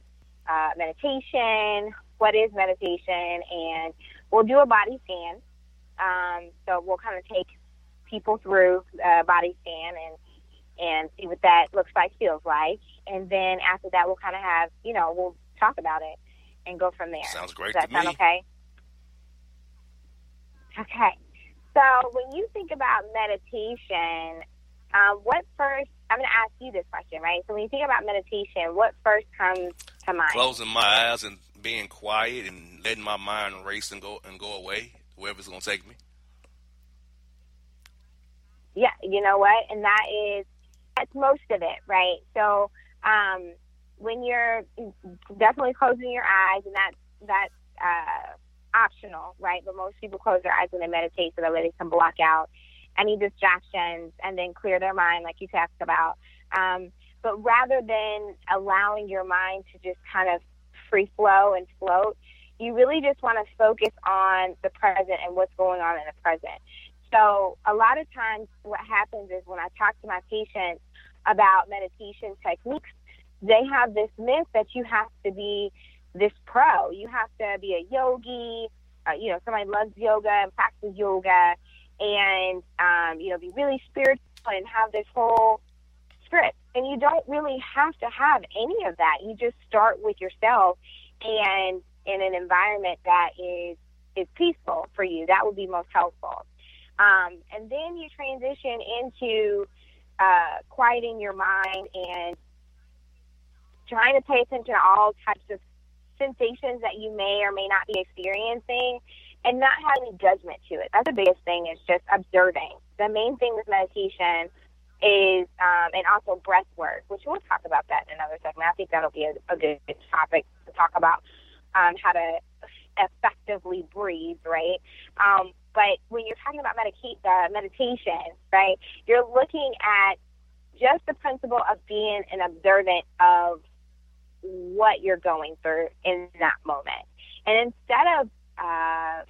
uh, 0.49 0.71
meditation, 0.77 1.95
what 2.19 2.35
is 2.35 2.51
meditation, 2.55 3.41
and 3.51 3.95
we'll 4.31 4.45
do 4.45 4.59
a 4.59 4.67
body 4.67 5.01
scan. 5.05 5.41
Um, 5.99 6.51
so 6.67 6.83
we'll 6.85 6.99
kind 6.99 7.19
of 7.19 7.25
take 7.27 7.49
people 8.09 8.39
through 8.39 8.85
a 9.05 9.25
body 9.25 9.57
scan 9.63 9.95
and 10.07 10.17
and 10.81 11.11
see 11.19 11.27
what 11.27 11.43
that 11.43 11.67
looks 11.75 11.91
like, 11.97 12.17
feels 12.19 12.41
like, 12.45 12.79
and 13.09 13.29
then 13.29 13.59
after 13.61 13.89
that, 13.91 14.07
we'll 14.07 14.15
kind 14.15 14.37
of 14.37 14.43
have, 14.43 14.71
you 14.85 14.93
know, 14.93 15.13
we'll 15.17 15.35
talk 15.59 15.77
about 15.77 16.03
it 16.03 16.19
and 16.69 16.79
go 16.79 16.93
from 16.97 17.11
there. 17.11 17.25
Sounds 17.33 17.53
great 17.53 17.75
Does 17.75 17.83
that 17.83 17.89
to 17.89 17.95
sound 17.95 18.07
me. 18.07 18.13
okay? 18.15 18.43
Okay. 20.79 21.19
So 21.75 22.11
when 22.13 22.37
you 22.37 22.47
think 22.53 22.71
about 22.71 23.03
meditation, 23.13 24.43
um, 24.95 25.19
what 25.25 25.45
first? 25.57 25.91
I'm 26.11 26.19
going 26.19 26.29
to 26.29 26.35
ask 26.35 26.53
you 26.61 26.73
this 26.73 26.87
question, 26.91 27.21
right? 27.21 27.43
So 27.47 27.53
when 27.53 27.65
you 27.65 27.69
think 27.69 27.85
about 27.85 28.07
meditation, 28.07 28.75
what 28.75 28.95
first 29.05 29.27
comes 29.37 29.75
to 30.07 30.15
mind? 30.15 30.31
Closing 30.33 30.69
my 30.69 30.81
eyes 30.81 31.23
and 31.23 31.37
being 31.61 31.87
quiet 31.89 32.47
and 32.47 32.83
letting 32.83 33.05
my 33.05 33.17
mind 33.19 33.67
race 33.67 33.93
and 33.93 34.01
go 34.01 34.21
and 34.27 34.39
go 34.39 34.57
away 34.57 34.93
wherever 35.17 35.39
it's 35.39 35.49
gonna 35.49 35.61
take 35.61 35.87
me. 35.87 35.95
Yeah, 38.79 38.95
you 39.03 39.21
know 39.21 39.39
what? 39.39 39.65
And 39.71 39.83
that 39.83 40.05
is 40.39 40.47
that's 40.97 41.13
most 41.13 41.43
of 41.51 41.63
it, 41.63 41.79
right? 41.89 42.19
So 42.35 42.71
um, 43.03 43.53
when 43.97 44.23
you're 44.23 44.63
definitely 45.37 45.75
closing 45.75 46.13
your 46.13 46.23
eyes, 46.23 46.63
and 46.65 46.75
that's 46.75 46.97
that's 47.27 47.55
uh, 47.83 48.77
optional, 48.79 49.35
right? 49.41 49.63
But 49.65 49.77
most 49.77 49.97
people 50.01 50.21
close 50.21 50.41
their 50.45 50.53
eyes 50.53 50.69
when 50.71 50.81
they 50.81 50.87
meditate, 50.87 51.33
so 51.35 51.43
that 51.43 51.53
way 51.53 51.63
they 51.63 51.73
can 51.77 51.89
block 51.89 52.15
out 52.23 52.51
any 52.97 53.17
distractions 53.17 54.13
and 54.23 54.39
then 54.39 54.55
clear 54.55 54.79
their 54.79 54.95
mind, 54.95 55.25
like 55.25 55.37
you 55.41 55.49
talked 55.49 55.81
about. 55.81 56.15
Um, 56.57 56.93
but 57.23 57.43
rather 57.43 57.81
than 57.85 58.37
allowing 58.55 59.09
your 59.09 59.25
mind 59.25 59.65
to 59.73 59.79
just 59.79 59.99
kind 60.13 60.29
of 60.33 60.41
free 60.89 61.11
flow 61.17 61.55
and 61.55 61.67
float, 61.81 62.17
you 62.61 62.75
really 62.75 63.01
just 63.01 63.23
want 63.23 63.39
to 63.39 63.57
focus 63.57 63.95
on 64.07 64.55
the 64.63 64.71
present 64.71 65.19
and 65.25 65.35
what's 65.35 65.53
going 65.57 65.81
on 65.81 65.97
in 65.97 66.03
the 66.07 66.23
present. 66.23 66.61
So 67.13 67.57
a 67.67 67.75
lot 67.75 67.99
of 67.99 68.13
times 68.13 68.49
what 68.63 68.81
happens 68.81 69.31
is 69.31 69.43
when 69.47 69.59
I 69.59 69.69
talk 69.79 70.01
to 70.03 70.07
my 70.07 70.21
patients 70.31 70.83
about 71.27 71.69
meditation 71.69 72.37
techniques, 72.47 72.91
they 73.43 73.65
have 73.71 73.95
this 73.95 74.11
myth 74.19 74.47
that 74.55 74.67
you 74.75 74.85
have 74.85 75.09
to 75.25 75.33
be 75.33 75.71
this 76.15 76.33
pro. 76.45 76.91
You 76.91 77.09
have 77.09 77.29
to 77.39 77.59
be 77.61 77.75
a 77.75 77.93
yogi, 77.93 78.69
uh, 79.07 79.13
you 79.13 79.31
know, 79.31 79.39
somebody 79.45 79.69
loves 79.69 79.93
yoga 79.97 80.31
and 80.31 80.55
practices 80.55 80.97
yoga 80.97 81.55
and, 82.01 82.63
um, 82.79 83.21
you 83.21 83.31
know, 83.31 83.39
be 83.39 83.51
really 83.57 83.81
spiritual 83.91 84.23
and 84.47 84.67
have 84.67 84.93
this 84.93 85.07
whole 85.15 85.61
script. 86.27 86.57
And 86.75 86.87
you 86.87 86.99
don't 86.99 87.27
really 87.27 87.63
have 87.75 87.97
to 87.99 88.07
have 88.07 88.45
any 88.57 88.85
of 88.87 88.97
that. 88.99 89.19
You 89.23 89.35
just 89.35 89.57
start 89.67 90.03
with 90.03 90.21
yourself 90.21 90.79
and 91.23 91.83
in 92.07 92.23
an 92.23 92.35
environment 92.35 92.99
that 93.05 93.31
is 93.39 93.77
is 94.17 94.27
peaceful 94.35 94.87
for 94.95 95.05
you. 95.05 95.27
That 95.27 95.45
would 95.45 95.55
be 95.55 95.67
most 95.67 95.89
helpful. 95.93 96.45
Um, 96.99 97.39
and 97.55 97.71
then 97.71 97.97
you 97.97 98.09
transition 98.15 98.79
into 99.01 99.67
uh, 100.19 100.59
quieting 100.69 101.21
your 101.21 101.33
mind 101.33 101.89
and 101.95 102.37
trying 103.89 104.15
to 104.15 104.23
pay 104.23 104.41
attention 104.41 104.75
to 104.75 104.81
all 104.81 105.15
types 105.25 105.45
of 105.51 105.61
sensations 106.19 106.83
that 106.83 106.99
you 106.99 107.15
may 107.17 107.43
or 107.45 107.53
may 107.53 107.69
not 107.69 107.87
be 107.87 108.01
experiencing 108.01 108.99
and 109.45 109.61
not 109.61 109.73
having 109.79 110.19
judgment 110.19 110.59
to 110.69 110.75
it. 110.75 110.91
That's 110.93 111.07
the 111.07 111.13
biggest 111.13 111.41
thing 111.45 111.69
is 111.73 111.79
just 111.87 112.03
observing. 112.13 112.77
The 112.99 113.09
main 113.09 113.37
thing 113.37 113.55
with 113.55 113.69
meditation 113.69 114.51
is, 115.01 115.47
um, 115.63 115.91
and 115.95 116.03
also 116.13 116.41
breath 116.45 116.67
work, 116.77 117.05
which 117.07 117.23
we'll 117.25 117.41
talk 117.49 117.61
about 117.65 117.87
that 117.89 118.05
in 118.09 118.15
another 118.15 118.39
segment. 118.43 118.69
I 118.69 118.73
think 118.73 118.91
that'll 118.91 119.11
be 119.11 119.25
a, 119.25 119.35
a 119.53 119.57
good 119.57 119.79
topic 120.11 120.45
to 120.67 120.73
talk 120.73 120.91
about 120.97 121.23
um, 121.75 121.95
how 122.03 122.13
to 122.13 122.39
effectively 122.99 123.87
breathe, 123.95 124.39
right? 124.45 124.79
Um, 125.17 125.53
but 125.79 125.99
when 126.09 126.27
you're 126.27 126.35
talking 126.45 126.59
about 126.59 126.75
uh, 126.77 127.53
meditation, 127.53 128.35
right, 128.53 128.77
you're 129.07 129.25
looking 129.33 129.73
at 129.81 130.19
just 130.73 131.07
the 131.07 131.15
principle 131.15 131.61
of 131.71 131.79
being 131.87 132.23
an 132.33 132.41
observant 132.41 133.05
of 133.21 133.61
what 134.41 135.03
you're 135.03 135.19
going 135.19 135.55
through 135.63 135.87
in 136.05 136.27
that 136.41 136.57
moment. 136.67 137.07
And 137.47 137.73
instead 137.73 138.07
of, 138.21 138.29
uh, 138.59 139.23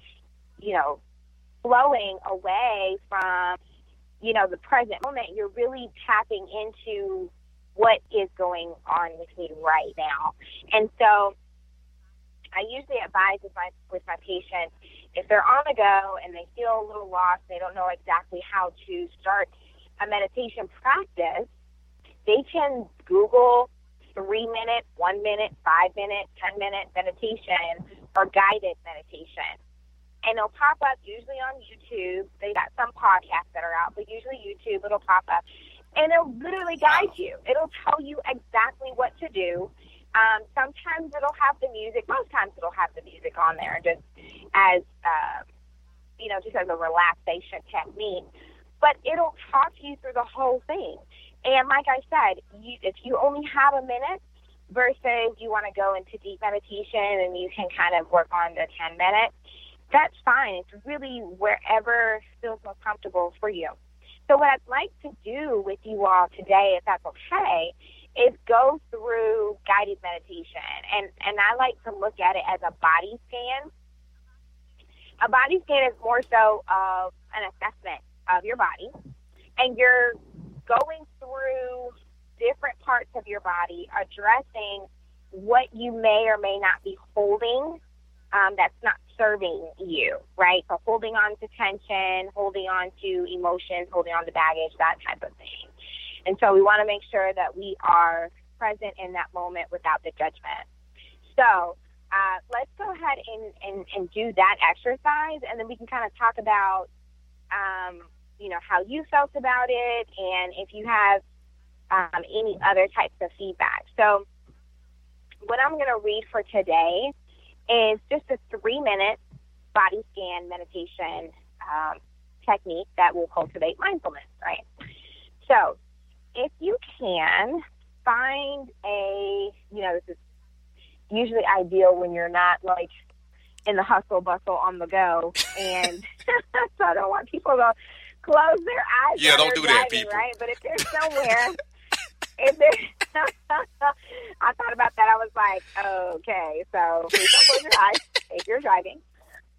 you 0.59 0.73
know, 0.73 0.97
flowing 1.61 2.17
away 2.27 2.97
from, 3.09 3.57
you 4.19 4.33
know, 4.33 4.47
the 4.47 4.57
present 4.57 5.03
moment, 5.05 5.27
you're 5.35 5.49
really 5.49 5.87
tapping 6.07 6.47
into 6.49 7.29
what 7.75 7.99
is 8.11 8.27
going 8.39 8.73
on 8.87 9.11
with 9.19 9.29
me 9.37 9.51
right 9.61 9.93
now. 9.99 10.33
And 10.73 10.89
so 10.97 11.35
I 12.53 12.61
usually 12.71 12.97
advise 13.05 13.37
with 13.43 13.53
my 13.55 13.69
with 13.91 14.01
my 14.07 14.15
patients 14.25 14.73
if 15.19 15.27
they're 15.27 15.43
on 15.43 15.63
the 15.67 15.75
go 15.75 16.17
and 16.23 16.33
they 16.33 16.47
feel 16.55 16.79
a 16.79 16.85
little 16.87 17.09
lost, 17.09 17.43
they 17.49 17.59
don't 17.59 17.75
know 17.75 17.89
exactly 17.91 18.39
how 18.39 18.71
to 18.87 19.07
start 19.19 19.49
a 19.99 20.07
meditation 20.07 20.69
practice, 20.81 21.47
they 22.25 22.43
can 22.51 22.87
Google 23.03 23.69
three 24.15 24.47
minute, 24.47 24.87
one 24.95 25.21
minute, 25.21 25.51
five 25.63 25.91
minute, 25.95 26.27
ten 26.39 26.57
minute 26.57 26.87
meditation 26.95 27.83
or 28.15 28.25
guided 28.31 28.79
meditation. 28.87 29.59
And 30.23 30.37
it'll 30.37 30.55
pop 30.55 30.79
up 30.81 30.99
usually 31.03 31.39
on 31.39 31.59
YouTube. 31.63 32.27
They 32.39 32.53
got 32.53 32.71
some 32.75 32.91
podcasts 32.91 33.51
that 33.53 33.63
are 33.63 33.75
out, 33.75 33.95
but 33.95 34.09
usually 34.09 34.39
YouTube 34.39 34.83
it'll 34.85 34.99
pop 34.99 35.23
up. 35.27 35.43
And 35.95 36.11
it'll 36.11 36.31
literally 36.39 36.77
guide 36.77 37.15
you. 37.15 37.37
It'll 37.49 37.71
tell 37.83 37.99
you 37.99 38.19
exactly 38.27 38.91
what 38.95 39.17
to 39.19 39.27
do. 39.29 39.71
Um, 40.19 40.43
sometimes 40.51 41.15
it'll 41.15 41.39
have 41.39 41.55
the 41.63 41.71
music. 41.71 42.03
Most 42.11 42.27
times 42.29 42.51
it'll 42.57 42.75
have 42.75 42.91
the 42.95 43.03
music 43.07 43.39
on 43.39 43.55
there, 43.55 43.79
just 43.79 44.03
as 44.51 44.83
uh, 45.07 45.47
you 46.19 46.27
know, 46.27 46.39
just 46.43 46.55
as 46.55 46.67
a 46.67 46.75
relaxation 46.75 47.63
technique. 47.71 48.27
But 48.81 48.99
it'll 49.07 49.35
talk 49.51 49.71
you 49.79 49.95
through 50.01 50.13
the 50.19 50.27
whole 50.27 50.61
thing. 50.67 50.97
And 51.45 51.67
like 51.67 51.85
I 51.87 52.03
said, 52.11 52.43
you, 52.59 52.77
if 52.83 52.95
you 53.03 53.17
only 53.17 53.47
have 53.47 53.73
a 53.73 53.81
minute 53.81 54.21
versus 54.71 55.35
you 55.39 55.49
want 55.49 55.65
to 55.67 55.73
go 55.75 55.95
into 55.95 56.19
deep 56.19 56.39
meditation 56.41 57.23
and 57.23 57.37
you 57.37 57.49
can 57.55 57.67
kind 57.75 57.95
of 57.99 58.11
work 58.11 58.27
on 58.31 58.55
the 58.55 58.67
10 58.75 58.97
minutes, 58.97 59.33
that's 59.91 60.15
fine. 60.23 60.61
It's 60.61 60.85
really 60.85 61.19
wherever 61.39 62.21
feels 62.41 62.59
most 62.65 62.81
comfortable 62.83 63.33
for 63.39 63.49
you. 63.49 63.69
So 64.27 64.37
what 64.37 64.49
I'd 64.49 64.69
like 64.69 64.91
to 65.01 65.15
do 65.25 65.63
with 65.65 65.79
you 65.83 66.05
all 66.05 66.27
today, 66.37 66.75
if 66.77 66.85
that's 66.85 67.03
okay, 67.05 67.73
is 68.19 68.35
go 68.47 68.81
through 68.91 69.57
guided 69.65 69.97
meditation. 70.03 70.75
And, 70.95 71.09
and 71.21 71.37
I 71.39 71.55
like 71.55 71.81
to 71.85 71.95
look 71.95 72.19
at 72.19 72.35
it 72.35 72.43
as 72.47 72.59
a 72.61 72.71
body 72.71 73.19
scan. 73.27 73.71
A 75.21 75.29
body 75.29 75.59
scan 75.63 75.91
is 75.91 75.95
more 76.03 76.21
so 76.29 76.63
of 76.67 77.13
an 77.35 77.49
assessment 77.49 78.01
of 78.27 78.43
your 78.43 78.57
body. 78.57 78.89
And 79.57 79.77
you're 79.77 80.13
going 80.67 81.05
through 81.19 81.91
different 82.39 82.79
parts 82.79 83.09
of 83.15 83.27
your 83.27 83.41
body, 83.41 83.87
addressing 83.91 84.85
what 85.31 85.73
you 85.73 85.91
may 85.91 86.25
or 86.27 86.37
may 86.37 86.57
not 86.59 86.83
be 86.83 86.97
holding 87.13 87.79
um, 88.31 88.53
that's 88.57 88.73
not 88.83 88.95
serving 89.17 89.71
you, 89.79 90.17
right? 90.37 90.63
So 90.69 90.79
holding 90.85 91.15
on 91.15 91.35
to 91.37 91.47
tension, 91.57 92.31
holding 92.35 92.65
on 92.65 92.91
to 93.01 93.25
emotions, 93.33 93.87
holding 93.91 94.13
on 94.13 94.25
to 94.25 94.31
baggage, 94.31 94.73
that 94.77 94.95
type 95.05 95.23
of 95.23 95.35
thing. 95.37 95.68
And 96.25 96.37
so 96.39 96.53
we 96.53 96.61
want 96.61 96.81
to 96.81 96.87
make 96.87 97.01
sure 97.11 97.33
that 97.33 97.55
we 97.55 97.75
are 97.81 98.29
present 98.57 98.93
in 99.03 99.13
that 99.13 99.27
moment 99.33 99.67
without 99.71 100.03
the 100.03 100.11
judgment. 100.11 100.67
So 101.35 101.75
uh, 102.11 102.37
let's 102.51 102.69
go 102.77 102.91
ahead 102.91 103.17
and, 103.17 103.53
and, 103.63 103.85
and 103.95 104.11
do 104.11 104.33
that 104.35 104.55
exercise, 104.67 105.41
and 105.49 105.59
then 105.59 105.67
we 105.67 105.75
can 105.75 105.87
kind 105.87 106.05
of 106.05 106.11
talk 106.17 106.37
about 106.37 106.89
um, 107.51 108.01
you 108.39 108.49
know, 108.49 108.57
how 108.67 108.83
you 108.83 109.03
felt 109.11 109.31
about 109.35 109.67
it 109.69 110.07
and 110.17 110.53
if 110.57 110.73
you 110.73 110.85
have 110.87 111.21
um, 111.91 112.23
any 112.23 112.57
other 112.65 112.87
types 112.95 113.13
of 113.21 113.29
feedback. 113.37 113.85
So, 113.97 114.25
what 115.41 115.59
I'm 115.59 115.73
going 115.73 115.87
to 115.87 116.01
read 116.03 116.23
for 116.31 116.43
today 116.43 117.11
is 117.69 117.99
just 118.11 118.23
a 118.29 118.37
three 118.57 118.79
minute 118.79 119.19
body 119.73 120.03
scan 120.11 120.49
meditation 120.49 121.31
um, 121.61 121.99
technique 122.45 122.87
that 122.97 123.15
will 123.15 123.27
cultivate 123.27 123.77
mindfulness, 123.79 124.23
right? 124.43 124.65
So, 125.47 125.77
if 126.39 126.51
you 126.59 126.77
can 126.97 127.61
find 128.05 128.69
a, 128.85 129.51
you 129.71 129.81
know, 129.81 129.99
this 130.07 130.15
is 130.15 130.17
usually 131.11 131.43
ideal 131.59 131.95
when 131.95 132.13
you're 132.13 132.29
not 132.29 132.63
like 132.63 132.89
in 133.67 133.75
the 133.75 133.83
hustle 133.83 134.21
bustle 134.21 134.55
on 134.55 134.79
the 134.79 134.87
go. 134.87 135.33
And 135.59 136.03
so 136.77 136.83
I 136.83 136.93
don't 136.93 137.09
want 137.09 137.29
people 137.29 137.55
to 137.57 137.73
close 138.21 138.59
their 138.65 138.79
eyes. 138.79 139.21
Yeah, 139.21 139.35
don't 139.35 139.53
do 139.53 139.61
driving, 139.61 139.75
that, 139.75 139.89
people. 139.89 140.17
Right, 140.17 140.33
but 140.39 140.49
if 140.49 140.59
they're 140.61 140.77
somewhere, 140.77 141.55
if 142.39 142.57
they're, 142.57 142.69
I 144.41 144.53
thought 144.53 144.73
about 144.73 144.95
that. 144.95 145.09
I 145.09 145.15
was 145.15 145.31
like, 145.35 145.63
okay, 146.15 146.63
so 146.71 147.07
please 147.09 147.31
don't 147.31 147.45
close 147.47 147.63
your 147.63 147.81
eyes 147.81 147.99
if 148.31 148.47
you're 148.47 148.61
driving. 148.61 149.01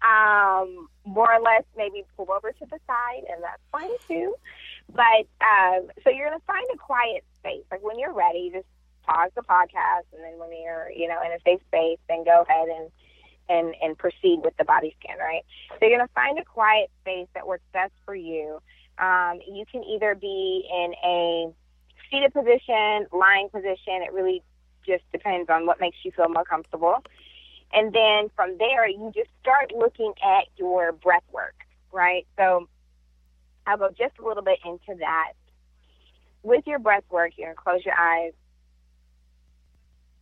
Um, 0.01 0.89
more 1.05 1.31
or 1.31 1.39
less, 1.41 1.63
maybe 1.77 2.03
pull 2.17 2.31
over 2.31 2.51
to 2.51 2.65
the 2.65 2.79
side, 2.87 3.23
and 3.31 3.43
that's 3.43 3.61
fine 3.71 3.91
too. 4.07 4.33
But 4.93 5.27
um, 5.41 5.87
so 6.03 6.09
you're 6.09 6.27
going 6.27 6.39
to 6.39 6.45
find 6.45 6.65
a 6.73 6.77
quiet 6.77 7.23
space. 7.39 7.63
Like 7.71 7.83
when 7.83 7.99
you're 7.99 8.13
ready, 8.13 8.51
just 8.53 8.67
pause 9.03 9.31
the 9.35 9.41
podcast, 9.41 10.05
and 10.13 10.23
then 10.23 10.37
when 10.37 10.49
you're, 10.51 10.91
you 10.91 11.07
know, 11.07 11.19
in 11.25 11.31
a 11.31 11.39
safe 11.45 11.61
space, 11.67 11.99
then 12.07 12.23
go 12.23 12.43
ahead 12.47 12.67
and 12.67 12.89
and, 13.49 13.75
and 13.81 13.97
proceed 13.97 14.39
with 14.43 14.55
the 14.57 14.63
body 14.63 14.95
scan, 15.01 15.17
right? 15.17 15.43
So 15.71 15.85
you're 15.85 15.97
going 15.97 16.07
to 16.07 16.13
find 16.13 16.39
a 16.39 16.45
quiet 16.45 16.89
space 17.01 17.27
that 17.33 17.45
works 17.45 17.65
best 17.73 17.91
for 18.05 18.15
you. 18.15 18.59
Um, 18.97 19.39
you 19.45 19.65
can 19.69 19.83
either 19.83 20.15
be 20.15 20.63
in 20.71 20.93
a 21.03 21.53
seated 22.09 22.33
position, 22.33 23.07
lying 23.11 23.49
position. 23.49 24.03
It 24.03 24.13
really 24.13 24.41
just 24.87 25.03
depends 25.11 25.49
on 25.49 25.65
what 25.65 25.79
makes 25.79 25.97
you 26.03 26.11
feel 26.11 26.29
more 26.29 26.45
comfortable. 26.45 27.03
And 27.73 27.93
then 27.93 28.29
from 28.35 28.57
there, 28.57 28.87
you 28.87 29.11
just 29.13 29.29
start 29.41 29.71
looking 29.75 30.13
at 30.23 30.45
your 30.57 30.91
breath 30.91 31.23
work, 31.31 31.55
right? 31.91 32.25
So 32.37 32.67
Go 33.77 33.89
just 33.89 34.17
a 34.19 34.27
little 34.27 34.43
bit 34.43 34.59
into 34.65 34.99
that. 34.99 35.33
With 36.43 36.65
your 36.65 36.79
breath 36.79 37.03
work, 37.09 37.33
you're 37.37 37.47
going 37.47 37.55
to 37.55 37.61
close 37.61 37.85
your 37.85 37.97
eyes 37.97 38.33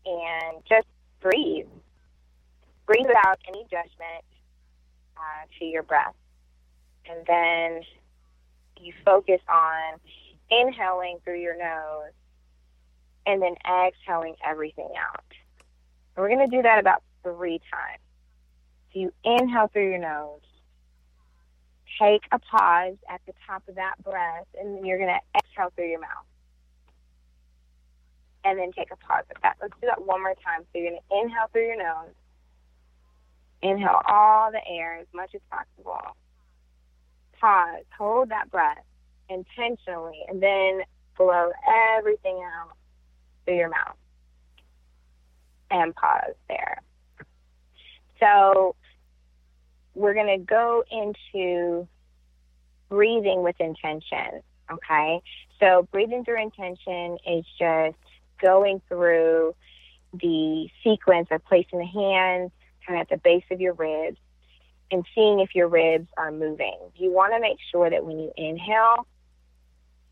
and 0.05 0.63
just 0.67 0.87
breathe 1.21 1.67
breathe 2.89 3.05
without 3.05 3.37
any 3.47 3.63
judgment 3.65 4.25
uh, 5.15 5.45
to 5.59 5.65
your 5.65 5.83
breath. 5.83 6.15
And 7.07 7.23
then 7.27 7.81
you 8.81 8.93
focus 9.05 9.41
on 9.47 9.99
inhaling 10.49 11.19
through 11.23 11.39
your 11.39 11.55
nose 11.55 12.11
and 13.27 13.41
then 13.41 13.55
exhaling 13.63 14.35
everything 14.43 14.89
out. 14.99 15.23
And 16.15 16.23
we're 16.23 16.29
going 16.29 16.49
to 16.49 16.55
do 16.55 16.63
that 16.63 16.79
about 16.79 17.03
three 17.21 17.59
times. 17.71 18.01
So 18.91 19.01
you 19.01 19.13
inhale 19.23 19.67
through 19.67 19.89
your 19.91 19.99
nose, 19.99 20.41
take 21.99 22.23
a 22.31 22.39
pause 22.39 22.95
at 23.09 23.21
the 23.25 23.33
top 23.47 23.63
of 23.67 23.75
that 23.75 23.95
breath, 24.03 24.47
and 24.59 24.75
then 24.75 24.85
you're 24.85 24.97
going 24.97 25.09
to 25.09 25.39
exhale 25.39 25.71
through 25.75 25.89
your 25.89 26.01
mouth. 26.01 26.25
And 28.43 28.57
then 28.57 28.71
take 28.71 28.91
a 28.91 28.95
pause 28.95 29.25
at 29.29 29.41
that. 29.43 29.57
Let's 29.61 29.73
do 29.81 29.87
that 29.87 30.05
one 30.05 30.21
more 30.21 30.35
time. 30.45 30.61
So 30.71 30.79
you're 30.79 30.91
going 30.91 31.01
to 31.01 31.15
inhale 31.21 31.47
through 31.51 31.67
your 31.67 31.77
nose, 31.77 32.13
Inhale 33.61 34.01
all 34.07 34.51
the 34.51 34.65
air 34.65 34.99
as 34.99 35.07
much 35.13 35.31
as 35.35 35.41
possible. 35.51 36.15
Pause. 37.39 37.83
Hold 37.97 38.29
that 38.29 38.49
breath 38.49 38.83
intentionally, 39.29 40.21
and 40.27 40.41
then 40.41 40.81
blow 41.17 41.51
everything 41.97 42.41
out 42.43 42.75
through 43.45 43.57
your 43.57 43.69
mouth. 43.69 43.97
And 45.71 45.93
pause 45.93 46.35
there. 46.47 46.81
So 48.19 48.75
we're 49.99 50.13
going 50.13 50.39
to 50.39 50.45
go 50.45 50.83
into 50.89 51.87
breathing 52.87 53.43
with 53.43 53.59
intention. 53.59 54.41
Okay. 54.71 55.21
So 55.59 55.87
breathing 55.91 56.23
through 56.23 56.41
intention 56.41 57.17
is 57.27 57.45
just 57.59 57.97
going 58.41 58.81
through 58.87 59.53
the 60.13 60.69
sequence 60.83 61.27
of 61.31 61.43
placing 61.43 61.79
the 61.79 61.85
hands 61.85 62.51
kind 62.87 62.99
of 62.99 63.01
at 63.01 63.09
the 63.09 63.17
base 63.17 63.43
of 63.51 63.59
your 63.59 63.73
ribs 63.73 64.17
and 64.89 65.03
seeing 65.13 65.41
if 65.41 65.53
your 65.53 65.67
ribs 65.67 66.07
are 66.15 66.31
moving. 66.31 66.79
You 66.95 67.11
want 67.11 67.33
to 67.33 67.39
make 67.41 67.57
sure 67.71 67.89
that 67.89 68.05
when 68.05 68.19
you 68.19 68.31
inhale, 68.37 69.05